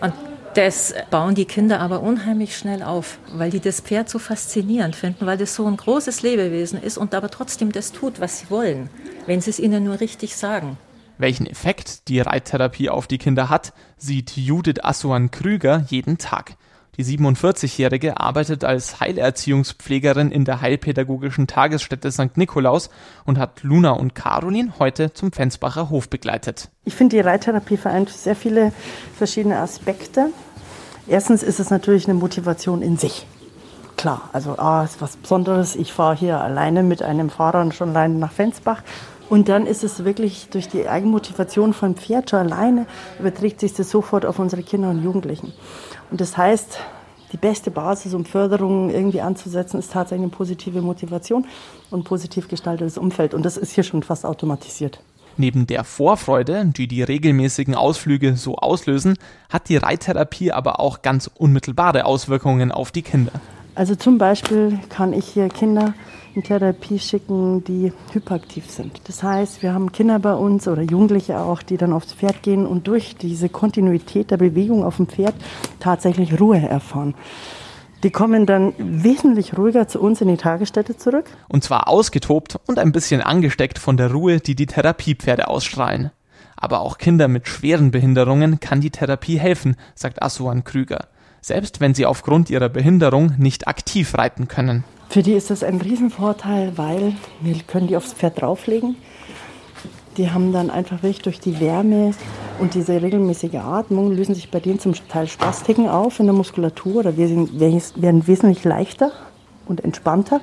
Und 0.00 0.14
das 0.54 0.94
bauen 1.10 1.34
die 1.34 1.44
Kinder 1.44 1.80
aber 1.80 2.00
unheimlich 2.00 2.56
schnell 2.56 2.82
auf, 2.82 3.18
weil 3.32 3.50
die 3.50 3.60
das 3.60 3.80
Pferd 3.80 4.08
so 4.08 4.18
faszinierend 4.18 4.96
finden, 4.96 5.26
weil 5.26 5.38
das 5.38 5.54
so 5.54 5.66
ein 5.66 5.76
großes 5.76 6.22
Lebewesen 6.22 6.82
ist 6.82 6.98
und 6.98 7.14
aber 7.14 7.30
trotzdem 7.30 7.72
das 7.72 7.92
tut, 7.92 8.20
was 8.20 8.40
sie 8.40 8.50
wollen, 8.50 8.90
wenn 9.26 9.40
sie 9.40 9.50
es 9.50 9.58
ihnen 9.58 9.84
nur 9.84 10.00
richtig 10.00 10.36
sagen. 10.36 10.78
Welchen 11.18 11.46
Effekt 11.46 12.08
die 12.08 12.20
Reittherapie 12.20 12.88
auf 12.88 13.06
die 13.06 13.18
Kinder 13.18 13.50
hat, 13.50 13.72
sieht 13.98 14.36
Judith 14.36 14.82
Assuan 14.82 15.30
Krüger 15.30 15.84
jeden 15.88 16.16
Tag. 16.16 16.56
Die 17.00 17.18
47-Jährige 17.18 18.20
arbeitet 18.20 18.62
als 18.62 19.00
Heilerziehungspflegerin 19.00 20.30
in 20.30 20.44
der 20.44 20.60
Heilpädagogischen 20.60 21.46
Tagesstätte 21.46 22.12
St. 22.12 22.36
Nikolaus 22.36 22.90
und 23.24 23.38
hat 23.38 23.62
Luna 23.62 23.92
und 23.92 24.14
Caroline 24.14 24.74
heute 24.78 25.14
zum 25.14 25.32
Fensbacher 25.32 25.88
Hof 25.88 26.10
begleitet. 26.10 26.68
Ich 26.84 26.94
finde, 26.94 27.16
die 27.16 27.22
Reittherapie 27.22 27.78
vereint 27.78 28.10
sehr 28.10 28.36
viele 28.36 28.74
verschiedene 29.16 29.60
Aspekte. 29.60 30.26
Erstens 31.06 31.42
ist 31.42 31.58
es 31.58 31.70
natürlich 31.70 32.06
eine 32.06 32.18
Motivation 32.18 32.82
in 32.82 32.98
sich. 32.98 33.26
Klar, 33.96 34.28
also 34.34 34.58
ah, 34.58 34.84
ist 34.84 35.00
was 35.00 35.16
Besonderes. 35.16 35.76
Ich 35.76 35.94
fahre 35.94 36.16
hier 36.16 36.38
alleine 36.38 36.82
mit 36.82 37.00
einem 37.02 37.30
Fahrer 37.30 37.72
schon 37.72 37.90
alleine 37.96 38.16
nach 38.16 38.32
Fensbach. 38.32 38.82
Und 39.30 39.48
dann 39.48 39.66
ist 39.66 39.84
es 39.84 40.04
wirklich 40.04 40.48
durch 40.50 40.68
die 40.68 40.88
Eigenmotivation 40.88 41.72
vom 41.72 41.94
Pferd 41.94 42.30
schon 42.30 42.40
alleine, 42.40 42.86
überträgt 43.20 43.60
sich 43.60 43.72
das 43.72 43.88
sofort 43.88 44.26
auf 44.26 44.40
unsere 44.40 44.64
Kinder 44.64 44.90
und 44.90 45.04
Jugendlichen. 45.04 45.52
Und 46.10 46.20
das 46.20 46.36
heißt, 46.36 46.80
die 47.30 47.36
beste 47.36 47.70
Basis, 47.70 48.12
um 48.12 48.24
Förderung 48.24 48.90
irgendwie 48.90 49.20
anzusetzen, 49.20 49.78
ist 49.78 49.92
tatsächlich 49.92 50.24
eine 50.24 50.32
positive 50.32 50.82
Motivation 50.82 51.46
und 51.92 52.02
positiv 52.02 52.48
gestaltetes 52.48 52.98
Umfeld. 52.98 53.32
Und 53.32 53.44
das 53.44 53.56
ist 53.56 53.72
hier 53.72 53.84
schon 53.84 54.02
fast 54.02 54.26
automatisiert. 54.26 55.00
Neben 55.36 55.68
der 55.68 55.84
Vorfreude, 55.84 56.66
die 56.66 56.88
die 56.88 57.04
regelmäßigen 57.04 57.76
Ausflüge 57.76 58.34
so 58.34 58.56
auslösen, 58.56 59.16
hat 59.48 59.68
die 59.68 59.76
Reittherapie 59.76 60.50
aber 60.50 60.80
auch 60.80 61.02
ganz 61.02 61.30
unmittelbare 61.32 62.04
Auswirkungen 62.04 62.72
auf 62.72 62.90
die 62.90 63.02
Kinder. 63.02 63.32
Also 63.74 63.94
zum 63.94 64.18
Beispiel 64.18 64.78
kann 64.88 65.12
ich 65.12 65.26
hier 65.26 65.48
Kinder 65.48 65.94
in 66.34 66.42
Therapie 66.42 66.98
schicken, 66.98 67.64
die 67.64 67.92
hyperaktiv 68.12 68.70
sind. 68.70 69.00
Das 69.04 69.22
heißt, 69.22 69.62
wir 69.62 69.74
haben 69.74 69.92
Kinder 69.92 70.18
bei 70.18 70.34
uns 70.34 70.68
oder 70.68 70.82
Jugendliche 70.82 71.38
auch, 71.40 71.62
die 71.62 71.76
dann 71.76 71.92
aufs 71.92 72.12
Pferd 72.12 72.42
gehen 72.42 72.66
und 72.66 72.86
durch 72.86 73.16
diese 73.16 73.48
Kontinuität 73.48 74.30
der 74.30 74.36
Bewegung 74.36 74.84
auf 74.84 74.96
dem 74.96 75.08
Pferd 75.08 75.34
tatsächlich 75.80 76.40
Ruhe 76.40 76.60
erfahren. 76.60 77.14
Die 78.02 78.10
kommen 78.10 78.46
dann 78.46 78.72
wesentlich 78.78 79.58
ruhiger 79.58 79.86
zu 79.86 80.00
uns 80.00 80.20
in 80.22 80.28
die 80.28 80.38
Tagesstätte 80.38 80.96
zurück. 80.96 81.26
Und 81.48 81.64
zwar 81.64 81.88
ausgetobt 81.88 82.58
und 82.66 82.78
ein 82.78 82.92
bisschen 82.92 83.20
angesteckt 83.20 83.78
von 83.78 83.96
der 83.96 84.10
Ruhe, 84.10 84.40
die 84.40 84.54
die 84.54 84.66
Therapiepferde 84.66 85.48
ausstrahlen. 85.48 86.10
Aber 86.56 86.80
auch 86.80 86.96
Kinder 86.96 87.28
mit 87.28 87.48
schweren 87.48 87.90
Behinderungen 87.90 88.60
kann 88.60 88.80
die 88.80 88.90
Therapie 88.90 89.38
helfen, 89.38 89.76
sagt 89.94 90.22
Asuan 90.22 90.64
Krüger. 90.64 91.08
Selbst 91.40 91.80
wenn 91.80 91.94
sie 91.94 92.06
aufgrund 92.06 92.50
ihrer 92.50 92.68
Behinderung 92.68 93.34
nicht 93.38 93.66
aktiv 93.68 94.16
reiten 94.16 94.48
können. 94.48 94.84
Für 95.08 95.22
die 95.22 95.32
ist 95.32 95.50
das 95.50 95.62
ein 95.64 95.80
Riesenvorteil, 95.80 96.72
weil 96.76 97.14
wir 97.40 97.54
können 97.66 97.88
die 97.88 97.96
aufs 97.96 98.12
Pferd 98.12 98.40
drauflegen. 98.40 98.96
Die 100.16 100.30
haben 100.30 100.52
dann 100.52 100.70
einfach 100.70 101.02
wirklich 101.02 101.22
durch 101.22 101.40
die 101.40 101.60
Wärme 101.60 102.12
und 102.58 102.74
diese 102.74 103.00
regelmäßige 103.00 103.54
Atmung 103.54 104.12
lösen 104.12 104.34
sich 104.34 104.50
bei 104.50 104.60
denen 104.60 104.78
zum 104.78 104.94
Teil 105.08 105.28
Spastiken 105.28 105.88
auf 105.88 106.20
in 106.20 106.26
der 106.26 106.34
Muskulatur 106.34 106.96
oder 106.96 107.16
werden 107.16 108.26
wesentlich 108.26 108.64
leichter 108.64 109.12
und 109.66 109.82
entspannter. 109.82 110.40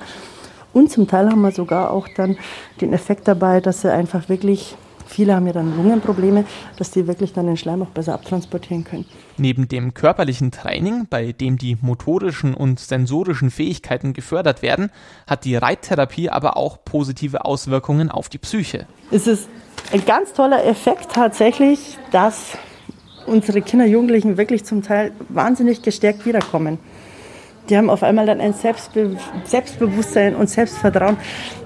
Und 0.72 0.90
zum 0.90 1.06
Teil 1.06 1.30
haben 1.30 1.42
wir 1.42 1.52
sogar 1.52 1.90
auch 1.90 2.08
dann 2.16 2.36
den 2.80 2.92
Effekt 2.92 3.28
dabei, 3.28 3.60
dass 3.60 3.82
sie 3.82 3.92
einfach 3.92 4.28
wirklich 4.28 4.76
Viele 5.08 5.34
haben 5.34 5.46
ja 5.46 5.54
dann 5.54 5.74
Lungenprobleme, 5.74 6.44
dass 6.76 6.90
die 6.90 7.06
wirklich 7.06 7.32
dann 7.32 7.46
den 7.46 7.56
Schleim 7.56 7.82
auch 7.82 7.88
besser 7.88 8.12
abtransportieren 8.12 8.84
können. 8.84 9.06
Neben 9.38 9.68
dem 9.68 9.94
körperlichen 9.94 10.50
Training, 10.50 11.06
bei 11.08 11.32
dem 11.32 11.58
die 11.58 11.78
motorischen 11.80 12.54
und 12.54 12.80
sensorischen 12.80 13.50
Fähigkeiten 13.50 14.12
gefördert 14.12 14.62
werden, 14.62 14.90
hat 15.26 15.44
die 15.44 15.56
Reittherapie 15.56 16.28
aber 16.28 16.56
auch 16.56 16.84
positive 16.84 17.44
Auswirkungen 17.44 18.10
auf 18.10 18.28
die 18.28 18.38
Psyche. 18.38 18.86
Es 19.10 19.26
ist 19.26 19.48
ein 19.92 20.04
ganz 20.04 20.32
toller 20.32 20.64
Effekt 20.66 21.12
tatsächlich, 21.12 21.98
dass 22.10 22.58
unsere 23.26 23.62
Kinder, 23.62 23.86
Jugendlichen 23.86 24.36
wirklich 24.36 24.64
zum 24.64 24.82
Teil 24.82 25.12
wahnsinnig 25.28 25.82
gestärkt 25.82 26.26
wiederkommen. 26.26 26.78
Die 27.68 27.76
haben 27.76 27.90
auf 27.90 28.02
einmal 28.02 28.24
dann 28.24 28.40
ein 28.40 28.54
Selbstbe 28.54 29.16
Selbstbewusstsein 29.44 30.34
und 30.34 30.48
Selbstvertrauen. 30.48 31.18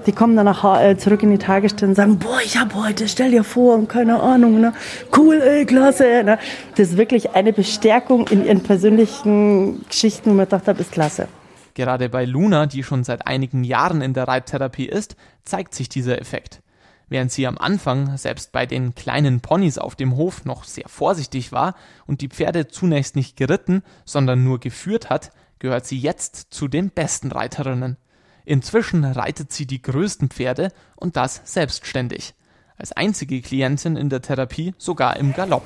Die 0.05 0.11
kommen 0.11 0.35
dann 0.35 0.45
nach, 0.45 0.81
äh, 0.81 0.97
zurück 0.97 1.23
in 1.23 1.31
die 1.31 1.37
Tagesstätte 1.37 1.85
und 1.85 1.95
sagen, 1.95 2.19
boah, 2.19 2.39
ich 2.43 2.57
habe 2.57 2.75
heute, 2.75 3.07
stell 3.07 3.31
dir 3.31 3.43
vor, 3.43 3.75
und 3.75 3.87
keine 3.87 4.19
Ahnung, 4.19 4.59
ne? 4.59 4.73
cool, 5.15 5.41
ey, 5.41 5.65
klasse. 5.65 6.23
Ne? 6.23 6.37
Das 6.75 6.89
ist 6.89 6.97
wirklich 6.97 7.31
eine 7.31 7.53
Bestärkung 7.53 8.27
in 8.27 8.45
ihren 8.45 8.61
persönlichen 8.61 9.85
Geschichten, 9.87 10.31
wo 10.31 10.33
man 10.33 10.45
gedacht 10.45 10.67
habe, 10.67 10.81
ist 10.81 10.91
klasse. 10.91 11.27
Gerade 11.73 12.09
bei 12.09 12.25
Luna, 12.25 12.65
die 12.65 12.83
schon 12.83 13.03
seit 13.03 13.25
einigen 13.25 13.63
Jahren 13.63 14.01
in 14.01 14.13
der 14.13 14.27
Reittherapie 14.27 14.85
ist, 14.85 15.15
zeigt 15.43 15.73
sich 15.73 15.89
dieser 15.89 16.19
Effekt. 16.19 16.61
Während 17.09 17.31
sie 17.31 17.47
am 17.47 17.57
Anfang 17.57 18.17
selbst 18.17 18.51
bei 18.51 18.65
den 18.65 18.95
kleinen 18.95 19.39
Ponys 19.39 19.77
auf 19.77 19.95
dem 19.95 20.15
Hof 20.15 20.45
noch 20.45 20.63
sehr 20.63 20.87
vorsichtig 20.87 21.51
war 21.51 21.75
und 22.05 22.21
die 22.21 22.27
Pferde 22.27 22.67
zunächst 22.67 23.15
nicht 23.15 23.37
geritten, 23.37 23.83
sondern 24.05 24.43
nur 24.43 24.59
geführt 24.59 25.09
hat, 25.09 25.31
gehört 25.63 25.85
sie 25.85 25.97
jetzt 25.97 26.47
zu 26.53 26.67
den 26.67 26.89
besten 26.89 27.31
Reiterinnen. 27.31 27.95
Inzwischen 28.43 29.05
reitet 29.05 29.53
sie 29.53 29.65
die 29.65 29.81
größten 29.81 30.27
Pferde 30.27 30.73
und 30.97 31.15
das 31.15 31.41
selbstständig. 31.45 32.33
Als 32.75 32.91
einzige 32.91 33.41
Klientin 33.41 33.95
in 33.95 34.09
der 34.09 34.21
Therapie 34.21 34.75
sogar 34.77 35.15
im 35.15 35.31
Galopp. 35.31 35.63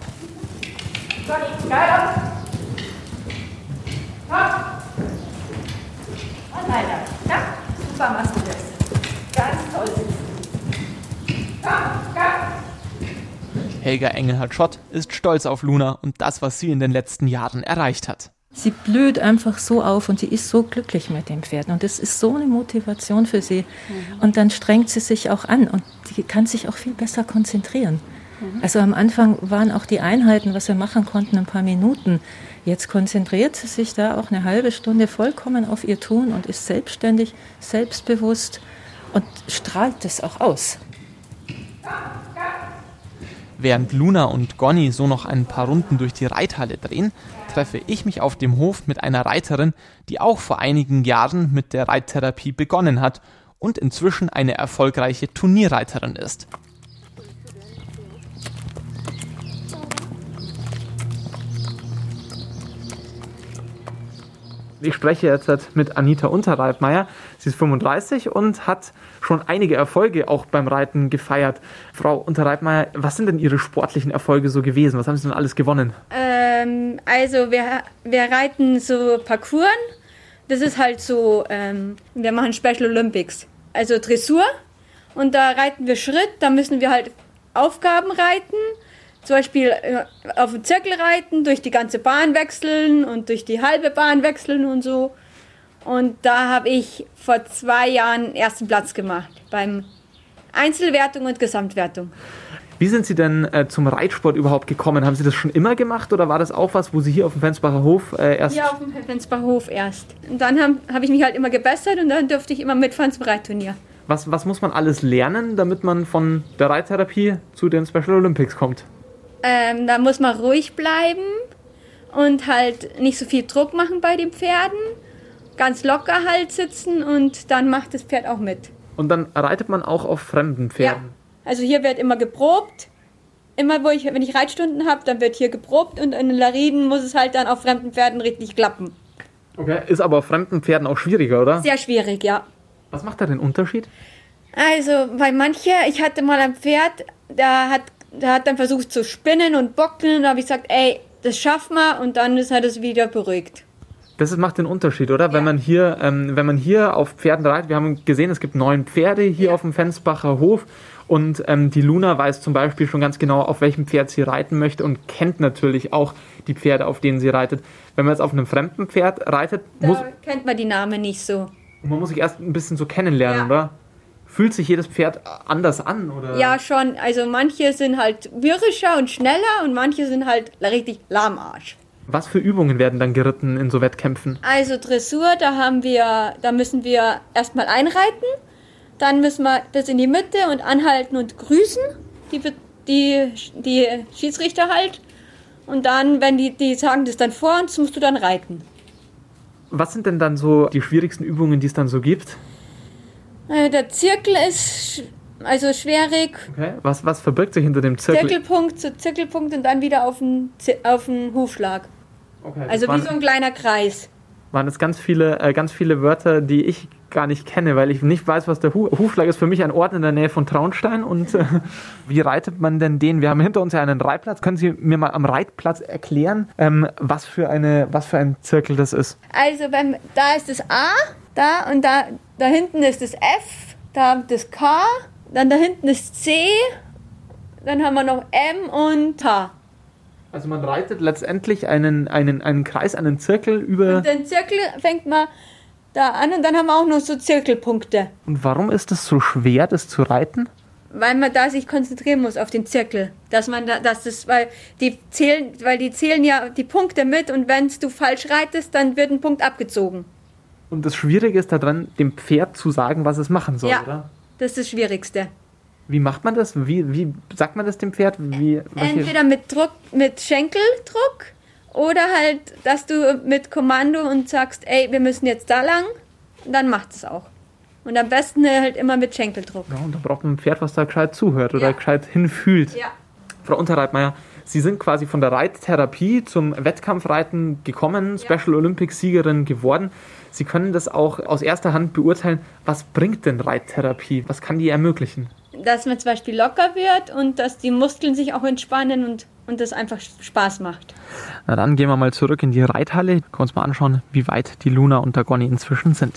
Helga 13.81 14.09
Engelhardt-Schott 14.09 14.77
ist 14.91 15.11
stolz 15.11 15.47
auf 15.47 15.63
Luna 15.63 15.93
und 16.03 16.21
das, 16.21 16.43
was 16.43 16.59
sie 16.59 16.69
in 16.69 16.79
den 16.79 16.91
letzten 16.91 17.25
Jahren 17.25 17.63
erreicht 17.63 18.07
hat. 18.07 18.31
Sie 18.53 18.71
blüht 18.71 19.19
einfach 19.19 19.59
so 19.59 19.83
auf 19.83 20.09
und 20.09 20.19
sie 20.19 20.27
ist 20.27 20.49
so 20.49 20.63
glücklich 20.63 21.09
mit 21.09 21.29
den 21.29 21.43
Pferden. 21.43 21.73
Und 21.73 21.83
das 21.83 21.99
ist 21.99 22.19
so 22.19 22.35
eine 22.35 22.47
Motivation 22.47 23.25
für 23.25 23.41
sie. 23.41 23.65
Mhm. 23.89 24.21
Und 24.21 24.37
dann 24.37 24.49
strengt 24.49 24.89
sie 24.89 24.99
sich 24.99 25.29
auch 25.29 25.45
an 25.45 25.67
und 25.67 25.83
sie 26.15 26.23
kann 26.23 26.47
sich 26.47 26.67
auch 26.67 26.75
viel 26.75 26.93
besser 26.93 27.23
konzentrieren. 27.23 27.99
Also 28.61 28.79
am 28.79 28.93
Anfang 28.93 29.37
waren 29.41 29.71
auch 29.71 29.85
die 29.85 29.99
Einheiten, 29.99 30.53
was 30.53 30.67
wir 30.67 30.75
machen 30.75 31.05
konnten, 31.05 31.37
ein 31.37 31.45
paar 31.45 31.63
Minuten. 31.63 32.19
Jetzt 32.65 32.87
konzentriert 32.87 33.55
sie 33.55 33.67
sich 33.67 33.95
da 33.95 34.17
auch 34.17 34.29
eine 34.31 34.43
halbe 34.43 34.71
Stunde 34.71 35.07
vollkommen 35.07 35.67
auf 35.67 35.83
ihr 35.83 35.99
Tun 35.99 36.33
und 36.33 36.45
ist 36.45 36.67
selbstständig, 36.67 37.33
selbstbewusst 37.59 38.61
und 39.13 39.23
strahlt 39.47 40.05
es 40.05 40.21
auch 40.21 40.39
aus. 40.39 40.77
Während 43.57 43.91
Luna 43.91 44.25
und 44.25 44.57
Gonny 44.57 44.91
so 44.91 45.07
noch 45.07 45.25
ein 45.25 45.45
paar 45.45 45.67
Runden 45.67 45.97
durch 45.97 46.13
die 46.13 46.27
Reithalle 46.27 46.77
drehen, 46.77 47.11
treffe 47.57 47.81
ich 47.87 48.05
mich 48.05 48.21
auf 48.21 48.35
dem 48.35 48.57
Hof 48.57 48.85
mit 48.85 49.03
einer 49.03 49.25
Reiterin, 49.25 49.73
die 50.09 50.21
auch 50.21 50.37
vor 50.37 50.59
einigen 50.59 51.03
Jahren 51.05 51.53
mit 51.53 51.73
der 51.73 51.87
Reittherapie 51.87 52.51
begonnen 52.51 53.01
hat 53.01 53.19
und 53.57 53.79
inzwischen 53.79 54.29
eine 54.29 54.55
erfolgreiche 54.59 55.33
Turnierreiterin 55.33 56.15
ist. 56.15 56.47
Ich 64.79 64.93
spreche 64.93 65.25
jetzt 65.25 65.75
mit 65.75 65.97
Anita 65.97 66.27
Unterreitmeier. 66.27 67.07
Sie 67.39 67.49
ist 67.49 67.55
35 67.57 68.31
und 68.35 68.67
hat 68.67 68.93
schon 69.21 69.41
einige 69.41 69.75
Erfolge 69.75 70.29
auch 70.29 70.45
beim 70.45 70.67
Reiten 70.67 71.09
gefeiert. 71.09 71.59
Frau 71.91 72.17
Unterreitmeier, 72.17 72.89
was 72.93 73.15
sind 73.15 73.25
denn 73.25 73.39
Ihre 73.39 73.57
sportlichen 73.57 74.11
Erfolge 74.11 74.49
so 74.49 74.61
gewesen? 74.61 74.99
Was 74.99 75.07
haben 75.07 75.17
Sie 75.17 75.23
denn 75.23 75.35
alles 75.35 75.55
gewonnen? 75.55 75.93
Ähm, 76.61 76.99
also 77.05 77.51
wir, 77.51 77.83
wir 78.03 78.23
reiten 78.23 78.79
so 78.79 79.19
Parcours. 79.23 79.67
Das 80.47 80.61
ist 80.61 80.77
halt 80.77 81.01
so, 81.01 81.43
ähm, 81.49 81.97
wir 82.15 82.31
machen 82.31 82.53
Special 82.53 82.85
Olympics. 82.85 83.47
Also 83.73 83.99
Dressur. 83.99 84.45
Und 85.15 85.33
da 85.35 85.51
reiten 85.51 85.87
wir 85.87 85.95
Schritt. 85.95 86.29
Da 86.39 86.49
müssen 86.49 86.79
wir 86.79 86.89
halt 86.89 87.11
Aufgaben 87.53 88.11
reiten 88.11 88.55
zum 89.27 89.35
Beispiel 89.35 89.67
äh, 89.69 90.05
auf 90.37 90.53
dem 90.53 90.63
Zirkel 90.63 90.93
reiten, 90.93 91.43
durch 91.43 91.61
die 91.61 91.69
ganze 91.69 91.99
Bahn 91.99 92.33
wechseln 92.33 93.03
und 93.03 93.27
durch 93.27 93.43
die 93.43 93.61
halbe 93.61 93.89
Bahn 93.89 94.23
wechseln 94.23 94.65
und 94.65 94.83
so. 94.83 95.13
Und 95.83 96.17
da 96.21 96.47
habe 96.47 96.69
ich 96.69 97.05
vor 97.13 97.43
zwei 97.45 97.89
Jahren 97.89 98.35
ersten 98.35 98.67
Platz 98.67 98.93
gemacht 98.93 99.29
beim 99.51 99.83
Einzelwertung 100.53 101.25
und 101.25 101.39
Gesamtwertung. 101.39 102.11
Wie 102.79 102.87
sind 102.87 103.05
Sie 103.05 103.15
denn 103.15 103.45
äh, 103.45 103.67
zum 103.67 103.87
Reitsport 103.87 104.35
überhaupt 104.35 104.67
gekommen? 104.67 105.05
Haben 105.05 105.15
Sie 105.15 105.23
das 105.23 105.33
schon 105.33 105.49
immer 105.51 105.75
gemacht 105.75 106.13
oder 106.13 106.29
war 106.29 106.37
das 106.37 106.51
auch 106.51 106.73
was, 106.73 106.93
wo 106.93 107.01
Sie 107.01 107.11
hier 107.11 107.25
auf 107.25 107.33
dem 107.33 107.41
Fensbacher 107.41 107.81
Hof 107.81 108.13
äh, 108.17 108.37
erst... 108.37 108.55
Ja, 108.55 108.71
auf 108.71 108.79
dem 108.79 108.93
Fensbacher 108.93 109.41
Hof 109.41 109.69
erst. 109.69 110.13
Und 110.29 110.39
dann 110.39 110.59
habe 110.59 110.75
hab 110.93 111.03
ich 111.03 111.09
mich 111.09 111.23
halt 111.23 111.35
immer 111.35 111.49
gebessert 111.49 111.97
und 111.99 112.09
dann 112.09 112.27
durfte 112.27 112.53
ich 112.53 112.59
immer 112.59 112.75
mitfahren 112.75 113.11
zum 113.11 113.23
Reitturnier. 113.23 113.75
Was, 114.05 114.29
was 114.31 114.45
muss 114.45 114.61
man 114.61 114.71
alles 114.71 115.01
lernen, 115.01 115.55
damit 115.55 115.83
man 115.83 116.05
von 116.05 116.43
der 116.59 116.69
Reittherapie 116.69 117.37
zu 117.53 117.67
den 117.67 117.85
Special 117.85 118.11
Olympics 118.11 118.55
kommt? 118.55 118.85
Ähm, 119.43 119.87
da 119.87 119.97
muss 119.97 120.19
man 120.19 120.37
ruhig 120.37 120.73
bleiben 120.73 121.21
und 122.15 122.47
halt 122.47 122.99
nicht 122.99 123.17
so 123.17 123.25
viel 123.25 123.45
Druck 123.45 123.73
machen 123.73 124.01
bei 124.01 124.15
den 124.15 124.31
Pferden. 124.31 124.79
Ganz 125.57 125.83
locker 125.83 126.23
halt 126.27 126.51
sitzen 126.51 127.03
und 127.03 127.49
dann 127.49 127.69
macht 127.69 127.95
das 127.95 128.03
Pferd 128.03 128.27
auch 128.27 128.37
mit. 128.37 128.69
Und 128.95 129.09
dann 129.09 129.27
reitet 129.35 129.69
man 129.69 129.83
auch 129.83 130.05
auf 130.05 130.19
fremden 130.19 130.69
Pferden? 130.69 131.03
Ja. 131.03 131.26
Also 131.47 131.63
hier 131.63 131.83
wird 131.83 131.99
immer 131.99 132.15
geprobt. 132.15 132.89
Immer, 133.55 133.83
wo 133.83 133.89
ich, 133.89 134.05
wenn 134.05 134.21
ich 134.21 134.35
Reitstunden 134.35 134.87
habe, 134.87 135.01
dann 135.03 135.19
wird 135.19 135.35
hier 135.35 135.49
geprobt 135.49 135.99
und 135.99 136.13
in 136.13 136.29
den 136.29 136.37
Lariden 136.37 136.87
muss 136.87 137.01
es 137.01 137.15
halt 137.15 137.33
dann 137.33 137.47
auf 137.47 137.63
fremden 137.63 137.91
Pferden 137.91 138.21
richtig 138.21 138.55
klappen. 138.55 138.91
Okay, 139.55 139.79
ist 139.87 139.99
aber 139.99 140.19
auf 140.19 140.25
fremden 140.25 140.61
Pferden 140.61 140.85
auch 140.85 140.97
schwieriger, 140.97 141.41
oder? 141.41 141.61
Sehr 141.61 141.77
schwierig, 141.77 142.23
ja. 142.23 142.45
Was 142.91 143.03
macht 143.03 143.19
da 143.19 143.25
den 143.25 143.39
Unterschied? 143.39 143.89
Also 144.55 145.11
bei 145.17 145.31
manchen, 145.31 145.73
ich 145.87 146.03
hatte 146.03 146.21
mal 146.21 146.37
ein 146.37 146.53
Pferd, 146.53 147.05
da 147.29 147.69
hat 147.69 147.81
der 148.11 148.33
hat 148.33 148.47
dann 148.47 148.57
versucht 148.57 148.91
zu 148.91 149.03
spinnen 149.03 149.55
und 149.55 149.75
bocken. 149.75 150.23
Da 150.23 150.29
habe 150.29 150.39
ich 150.39 150.45
gesagt, 150.45 150.65
ey, 150.69 150.99
das 151.23 151.37
schaffen 151.37 151.75
wir 151.75 151.99
und 152.01 152.17
dann 152.17 152.37
ist 152.37 152.51
er 152.51 152.61
das 152.61 152.81
wieder 152.81 153.07
beruhigt. 153.07 153.63
Das 154.17 154.35
macht 154.35 154.57
den 154.57 154.65
Unterschied, 154.65 155.11
oder? 155.11 155.27
Ja. 155.27 155.33
Wenn 155.33 155.43
man 155.43 155.57
hier, 155.57 155.97
ähm, 156.01 156.35
wenn 156.35 156.45
man 156.45 156.57
hier 156.57 156.95
auf 156.95 157.11
Pferden 157.11 157.45
reitet, 157.45 157.69
wir 157.69 157.75
haben 157.75 158.03
gesehen, 158.03 158.31
es 158.31 158.39
gibt 158.39 158.55
neun 158.55 158.85
Pferde 158.85 159.21
hier 159.21 159.49
ja. 159.49 159.53
auf 159.53 159.61
dem 159.61 159.73
Fensbacher 159.73 160.39
Hof 160.39 160.65
und 161.07 161.43
ähm, 161.47 161.71
die 161.71 161.81
Luna 161.81 162.17
weiß 162.17 162.41
zum 162.41 162.53
Beispiel 162.53 162.87
schon 162.87 162.99
ganz 162.99 163.17
genau, 163.19 163.41
auf 163.41 163.61
welchem 163.61 163.87
Pferd 163.87 164.09
sie 164.09 164.21
reiten 164.21 164.59
möchte 164.59 164.83
und 164.83 165.07
kennt 165.07 165.39
natürlich 165.39 165.93
auch 165.93 166.13
die 166.47 166.53
Pferde, 166.53 166.85
auf 166.85 166.99
denen 166.99 167.19
sie 167.19 167.29
reitet. 167.29 167.63
Wenn 167.95 168.05
man 168.05 168.13
jetzt 168.13 168.21
auf 168.21 168.33
einem 168.33 168.45
fremden 168.45 168.87
Pferd 168.87 169.27
reitet, 169.27 169.61
da 169.79 169.87
muss, 169.87 169.97
kennt 170.21 170.45
man 170.45 170.57
die 170.57 170.65
Namen 170.65 171.01
nicht 171.01 171.21
so. 171.21 171.47
Man 171.81 171.99
muss 171.99 172.09
sich 172.09 172.17
erst 172.17 172.39
ein 172.39 172.53
bisschen 172.53 172.75
so 172.75 172.85
kennenlernen, 172.85 173.39
ja. 173.39 173.45
oder? 173.45 173.69
Fühlt 174.25 174.53
sich 174.53 174.67
jedes 174.67 174.87
Pferd 174.87 175.21
anders 175.45 175.79
an? 175.79 176.11
Oder? 176.11 176.37
Ja, 176.37 176.59
schon. 176.59 176.97
Also 176.97 177.25
manche 177.25 177.71
sind 177.71 177.97
halt 177.97 178.29
wirrischer 178.35 178.97
und 178.97 179.09
schneller 179.09 179.63
und 179.63 179.73
manche 179.73 180.05
sind 180.05 180.25
halt 180.25 180.51
richtig 180.61 180.99
lahmarsch. 181.07 181.77
Was 182.07 182.27
für 182.27 182.39
Übungen 182.39 182.79
werden 182.79 182.99
dann 182.99 183.13
geritten 183.13 183.57
in 183.57 183.69
so 183.69 183.79
Wettkämpfen? 183.81 184.39
Also 184.41 184.77
Dressur, 184.77 185.27
da 185.39 185.55
haben 185.55 185.83
wir, 185.83 186.35
da 186.41 186.51
müssen 186.51 186.83
wir 186.83 187.21
erstmal 187.33 187.67
einreiten, 187.67 188.25
dann 188.99 189.21
müssen 189.21 189.43
wir 189.43 189.61
bis 189.71 189.89
in 189.89 189.97
die 189.97 190.07
Mitte 190.07 190.37
und 190.51 190.61
anhalten 190.61 191.17
und 191.17 191.37
grüßen, 191.37 191.81
die, 192.31 192.41
die, 192.87 193.31
die 193.53 193.87
Schiedsrichter 194.15 194.69
halt. 194.69 195.01
Und 195.65 195.85
dann, 195.85 196.21
wenn 196.21 196.37
die, 196.37 196.51
die 196.51 196.75
sagen 196.75 197.05
das 197.05 197.17
dann 197.17 197.31
vor 197.31 197.59
uns, 197.59 197.77
musst 197.77 197.95
du 197.95 197.99
dann 197.99 198.15
reiten. 198.15 198.61
Was 199.69 199.93
sind 199.93 200.05
denn 200.05 200.17
dann 200.17 200.37
so 200.37 200.67
die 200.67 200.81
schwierigsten 200.81 201.23
Übungen, 201.23 201.59
die 201.59 201.67
es 201.67 201.73
dann 201.73 201.87
so 201.89 201.99
gibt? 201.99 202.37
Äh, 203.49 203.69
der 203.69 203.89
Zirkel 203.89 204.35
ist 204.47 205.03
also 205.43 205.73
schwerig. 205.73 206.37
Okay. 206.53 206.73
Was, 206.81 207.05
was 207.05 207.21
verbirgt 207.21 207.53
sich 207.53 207.63
hinter 207.63 207.81
dem 207.81 207.97
Zirkel? 207.97 208.27
Zirkelpunkt 208.27 208.79
zu 208.79 208.95
Zirkelpunkt 208.95 209.53
und 209.53 209.63
dann 209.63 209.81
wieder 209.81 210.05
auf 210.07 210.19
den, 210.19 210.51
auf 210.83 211.05
den 211.05 211.33
Hufschlag. 211.33 211.87
Okay, 212.43 212.65
also 212.67 212.87
wie 212.87 213.01
so 213.01 213.09
ein 213.09 213.19
kleiner 213.19 213.51
Kreis. 213.51 214.09
Waren 214.51 214.67
es 214.67 214.79
ganz 214.79 214.99
viele, 214.99 215.39
äh, 215.39 215.53
ganz 215.53 215.71
viele 215.71 216.01
Wörter, 216.01 216.41
die 216.41 216.63
ich 216.65 216.87
gar 217.09 217.27
nicht 217.27 217.45
kenne, 217.45 217.75
weil 217.75 217.91
ich 217.91 218.01
nicht 218.01 218.27
weiß, 218.27 218.47
was 218.47 218.59
der 218.59 218.73
Hu 218.73 218.89
Hufschlag 218.97 219.27
ist. 219.27 219.37
Für 219.37 219.47
mich 219.47 219.63
ein 219.63 219.71
Ort 219.71 219.93
in 219.93 220.01
der 220.01 220.11
Nähe 220.11 220.29
von 220.29 220.45
Traunstein. 220.45 221.03
Und 221.03 221.33
äh, 221.35 221.45
wie 222.07 222.21
reitet 222.21 222.59
man 222.59 222.79
denn 222.79 222.99
den? 222.99 223.21
Wir 223.21 223.29
haben 223.29 223.41
hinter 223.41 223.61
uns 223.61 223.73
ja 223.73 223.81
einen 223.81 223.99
Reitplatz. 223.99 224.41
Können 224.41 224.57
Sie 224.57 224.71
mir 224.71 224.97
mal 224.97 225.11
am 225.11 225.25
Reitplatz 225.25 225.81
erklären, 225.81 226.49
ähm, 226.57 226.87
was, 226.99 227.25
für 227.25 227.49
eine, 227.49 227.87
was 227.91 228.05
für 228.05 228.17
ein 228.17 228.37
Zirkel 228.41 228.75
das 228.75 228.93
ist? 228.93 229.19
Also, 229.31 229.71
wenn, 229.71 229.97
da 230.15 230.35
ist 230.35 230.49
das 230.49 230.61
A, 230.69 230.91
da 231.35 231.71
und 231.71 231.83
da, 231.83 232.05
da 232.37 232.45
hinten 232.45 232.83
ist 232.83 233.01
das 233.01 233.13
F, 233.13 233.75
da 233.93 234.23
das 234.27 234.49
K, 234.51 234.65
dann 235.33 235.49
da 235.49 235.55
hinten 235.55 235.87
ist 235.87 236.23
C, 236.23 236.31
dann 237.65 237.83
haben 237.83 237.95
wir 237.95 238.03
noch 238.03 238.25
M 238.31 238.69
und 238.69 239.23
H. 239.23 239.51
Also 240.31 240.47
man 240.47 240.63
reitet 240.63 241.01
letztendlich 241.01 241.67
einen, 241.67 242.07
einen, 242.07 242.41
einen 242.41 242.63
Kreis, 242.63 242.95
einen 242.95 243.19
Zirkel 243.19 243.59
über. 243.59 243.97
Und 243.97 244.05
den 244.05 244.25
Zirkel 244.25 244.57
fängt 244.79 245.05
man 245.05 245.27
da 245.93 246.11
an 246.11 246.33
und 246.33 246.43
dann 246.43 246.55
haben 246.55 246.67
wir 246.67 246.75
auch 246.75 246.87
noch 246.87 246.99
so 246.99 247.15
Zirkelpunkte. 247.15 248.09
Und 248.25 248.43
warum 248.43 248.69
ist 248.69 248.91
es 248.91 249.05
so 249.05 249.19
schwer, 249.19 249.67
das 249.67 249.87
zu 249.87 250.03
reiten? 250.03 250.47
Weil 250.91 251.15
man 251.15 251.33
da 251.33 251.49
sich 251.49 251.67
konzentrieren 251.67 252.21
muss 252.21 252.37
auf 252.37 252.49
den 252.49 252.65
Zirkel. 252.65 253.11
Dass 253.29 253.47
man 253.47 253.65
da, 253.65 253.79
dass 253.79 254.03
das, 254.03 254.27
weil 254.27 254.47
die 254.79 254.99
zählen, 255.09 255.53
weil 255.63 255.77
die 255.77 255.91
zählen 255.91 256.23
ja 256.23 256.49
die 256.49 256.63
Punkte 256.63 257.03
mit 257.03 257.31
und 257.31 257.47
wenn 257.47 257.69
du 257.79 257.89
falsch 257.89 258.27
reitest, 258.29 258.73
dann 258.75 258.95
wird 258.95 259.11
ein 259.11 259.21
Punkt 259.21 259.41
abgezogen. 259.41 260.05
Und 260.69 260.85
das 260.85 260.95
Schwierige 260.95 261.39
ist 261.39 261.51
daran, 261.51 261.87
dem 261.97 262.13
Pferd 262.13 262.57
zu 262.57 262.71
sagen, 262.71 263.05
was 263.05 263.17
es 263.17 263.29
machen 263.29 263.57
soll, 263.57 263.69
ja, 263.69 263.83
oder? 263.83 264.09
Das 264.37 264.51
ist 264.51 264.57
das 264.57 264.69
Schwierigste. 264.69 265.29
Wie 265.87 265.99
macht 265.99 266.23
man 266.23 266.35
das? 266.35 266.67
Wie, 266.67 266.91
wie 266.91 267.13
sagt 267.35 267.55
man 267.55 267.65
das 267.65 267.77
dem 267.77 267.93
Pferd? 267.93 268.15
Wie, 268.19 268.61
Entweder 268.75 269.23
mit 269.23 269.51
Druck, 269.51 269.71
mit 269.91 270.19
Schenkeldruck 270.19 271.25
oder 271.73 272.01
halt, 272.01 272.41
dass 272.63 272.85
du 272.85 273.21
mit 273.25 273.51
Kommando 273.51 274.01
und 274.01 274.29
sagst, 274.29 274.63
ey, 274.65 274.91
wir 274.91 274.99
müssen 274.99 275.25
jetzt 275.25 275.49
da 275.49 275.61
lang, 275.61 275.85
dann 276.45 276.69
macht 276.69 276.93
es 276.93 277.05
auch. 277.05 277.27
Und 277.85 277.97
am 277.97 278.09
besten 278.09 278.45
halt 278.45 278.75
immer 278.75 278.97
mit 278.97 279.15
Schenkeldruck. 279.15 279.65
Ja, 279.69 279.77
und 279.77 279.95
da 279.95 279.99
braucht 280.01 280.23
man 280.23 280.33
ein 280.33 280.37
Pferd, 280.37 280.61
was 280.61 280.73
da 280.73 280.83
gescheit 280.83 281.15
zuhört 281.15 281.53
oder 281.53 281.67
ja. 281.67 281.71
gescheit 281.71 282.05
hinfühlt. 282.05 282.75
Ja. 282.75 282.87
Frau 283.43 283.57
Unterreitmeier, 283.57 284.13
Sie 284.47 284.61
sind 284.61 284.79
quasi 284.79 285.05
von 285.05 285.19
der 285.19 285.33
Reittherapie 285.33 286.23
zum 286.23 286.55
Wettkampfreiten 286.57 287.65
gekommen, 287.65 288.17
Special 288.17 288.55
Olympics 288.55 289.01
Siegerin 289.01 289.43
geworden. 289.43 289.91
Sie 290.31 290.45
können 290.45 290.71
das 290.71 290.87
auch 290.87 291.19
aus 291.19 291.41
erster 291.41 291.73
Hand 291.73 291.91
beurteilen. 291.91 292.39
Was 292.63 292.83
bringt 292.83 293.25
denn 293.25 293.41
Reittherapie? 293.41 294.23
Was 294.27 294.39
kann 294.39 294.57
die 294.57 294.69
ermöglichen? 294.69 295.27
Dass 295.63 295.85
man 295.85 295.99
zum 295.99 296.11
Beispiel 296.11 296.37
locker 296.37 296.75
wird 296.75 297.13
und 297.15 297.39
dass 297.39 297.57
die 297.57 297.71
Muskeln 297.71 298.15
sich 298.15 298.33
auch 298.33 298.43
entspannen 298.43 299.05
und, 299.05 299.25
und 299.47 299.59
das 299.59 299.73
einfach 299.73 299.99
Spaß 299.99 300.59
macht. 300.59 300.93
Na 301.47 301.55
dann 301.55 301.75
gehen 301.75 301.89
wir 301.89 301.97
mal 301.97 302.13
zurück 302.13 302.43
in 302.43 302.51
die 302.51 302.61
Reithalle. 302.61 303.21
Können 303.21 303.31
wir 303.33 303.39
uns 303.41 303.55
mal 303.55 303.63
anschauen, 303.63 304.01
wie 304.11 304.27
weit 304.27 304.63
die 304.63 304.69
Luna 304.69 304.97
und 304.97 305.15
der 305.15 305.23
Gonny 305.23 305.45
inzwischen 305.45 305.93
sind. 305.93 306.15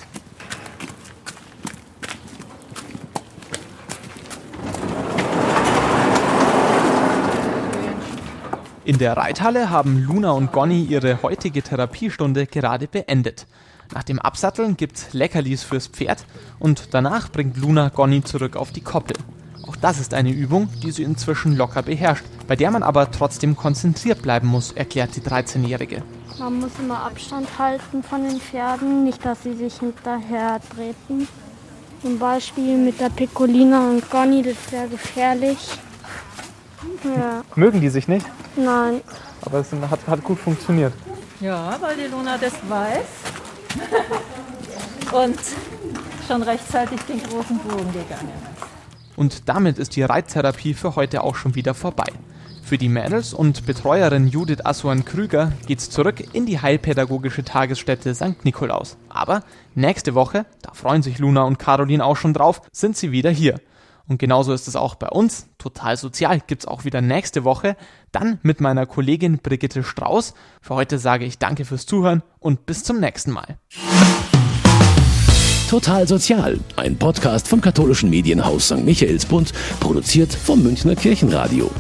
In 8.91 8.99
der 8.99 9.17
Reithalle 9.17 9.71
haben 9.71 10.03
Luna 10.03 10.33
und 10.33 10.51
Gonny 10.51 10.83
ihre 10.83 11.23
heutige 11.23 11.63
Therapiestunde 11.63 12.47
gerade 12.47 12.89
beendet. 12.89 13.47
Nach 13.93 14.05
dem 14.05 14.21
Absatteln 14.21 14.77
gibt's 14.77 15.13
Leckerlis 15.13 15.63
fürs 15.63 15.89
Pferd 15.89 16.25
und 16.59 16.95
danach 16.95 17.31
bringt 17.31 17.57
Luna 17.57 17.89
Gonny 17.89 18.23
zurück 18.23 18.57
auf 18.57 18.71
die 18.71 18.83
Koppel. 18.83 19.17
Auch 19.67 19.77
das 19.77 19.99
ist 20.01 20.15
eine 20.15 20.31
Übung, 20.31 20.69
die 20.83 20.91
sie 20.91 21.03
inzwischen 21.03 21.57
locker 21.57 21.83
beherrscht, 21.83 22.25
bei 22.47 22.57
der 22.57 22.71
man 22.71 22.83
aber 22.83 23.11
trotzdem 23.11 23.57
konzentriert 23.57 24.23
bleiben 24.23 24.49
muss, 24.49 24.73
erklärt 24.73 25.15
die 25.17 25.21
13-Jährige. 25.21 26.03
Man 26.39 26.61
muss 26.61 26.71
immer 26.79 27.03
Abstand 27.03 27.47
halten 27.59 28.03
von 28.03 28.23
den 28.23 28.41
Pferden, 28.41 29.05
nicht, 29.05 29.25
dass 29.25 29.43
sie 29.43 29.55
sich 29.55 29.79
hinterher 29.79 30.61
treten. 30.75 31.29
Zum 32.03 32.19
Beispiel 32.19 32.79
mit 32.79 32.99
der 32.99 33.11
Piccolina 33.11 33.91
und 33.91 34.09
Conny, 34.09 34.43
das 34.43 34.57
wäre 34.73 34.89
gefährlich. 34.89 35.59
Ja, 37.05 37.43
Mögen 37.57 37.81
die 37.81 37.91
sich 37.91 38.09
nicht, 38.09 38.25
nein. 38.57 39.03
aber 39.43 39.59
es 39.59 39.71
hat, 39.73 40.07
hat 40.07 40.25
gut 40.25 40.39
funktioniert. 40.39 40.95
Ja, 41.41 41.77
weil 41.81 41.97
die 41.97 42.11
Luna 42.11 42.39
das 42.39 42.55
weiß. 42.69 43.05
Und 45.13 45.39
schon 46.27 46.43
rechtzeitig 46.43 47.01
den 47.03 47.23
großen 47.23 47.59
Bogen 47.59 47.93
gegangen 47.93 48.31
ist. 48.55 49.17
Und 49.17 49.49
damit 49.49 49.79
ist 49.79 49.97
die 49.97 50.03
Reittherapie 50.03 50.75
für 50.75 50.97
heute 50.97 51.25
auch 51.25 51.35
schon 51.35 51.55
wieder 51.55 51.75
vorbei. 51.75 52.07
Für 52.63 52.79
die 52.79 52.89
Mädels 52.89 53.35
und 53.35 53.67
Betreuerin 53.67 54.29
Judith 54.29 54.65
Asuan 54.65 55.05
Krüger 55.05 55.53
geht's 55.67 55.91
zurück 55.91 56.23
in 56.33 56.47
die 56.47 56.61
heilpädagogische 56.61 57.43
Tagesstätte 57.43 58.15
St. 58.15 58.45
Nikolaus. 58.45 58.97
Aber 59.09 59.43
nächste 59.75 60.15
Woche, 60.15 60.47
da 60.63 60.73
freuen 60.73 61.03
sich 61.03 61.19
Luna 61.19 61.43
und 61.43 61.59
Caroline 61.59 62.05
auch 62.05 62.17
schon 62.17 62.33
drauf, 62.33 62.63
sind 62.71 62.97
sie 62.97 63.11
wieder 63.11 63.31
hier. 63.31 63.57
Und 64.11 64.19
genauso 64.19 64.53
ist 64.53 64.67
es 64.67 64.75
auch 64.75 64.97
bei 64.97 65.09
uns. 65.09 65.47
Total 65.57 65.97
sozial 65.97 66.41
gibt's 66.45 66.67
auch 66.67 66.85
wieder 66.85 67.01
nächste 67.01 67.45
Woche. 67.45 67.77
Dann 68.11 68.41
mit 68.43 68.61
meiner 68.61 68.85
Kollegin 68.85 69.39
Brigitte 69.39 69.85
Strauß. 69.85 70.35
Für 70.61 70.75
heute 70.75 70.99
sage 70.99 71.25
ich 71.25 71.39
danke 71.39 71.65
fürs 71.65 71.87
Zuhören 71.87 72.25
und 72.41 72.67
bis 72.67 72.83
zum 72.83 72.99
nächsten 72.99 73.31
Mal. 73.31 73.59
Total 75.69 76.09
Sozial, 76.09 76.59
ein 76.75 76.99
Podcast 76.99 77.47
vom 77.47 77.61
katholischen 77.61 78.11
Medienhaus 78.11 78.67
St. 78.67 78.85
Michaelsbund, 78.85 79.53
produziert 79.79 80.35
vom 80.35 80.61
Münchner 80.65 80.97
Kirchenradio. 80.97 81.71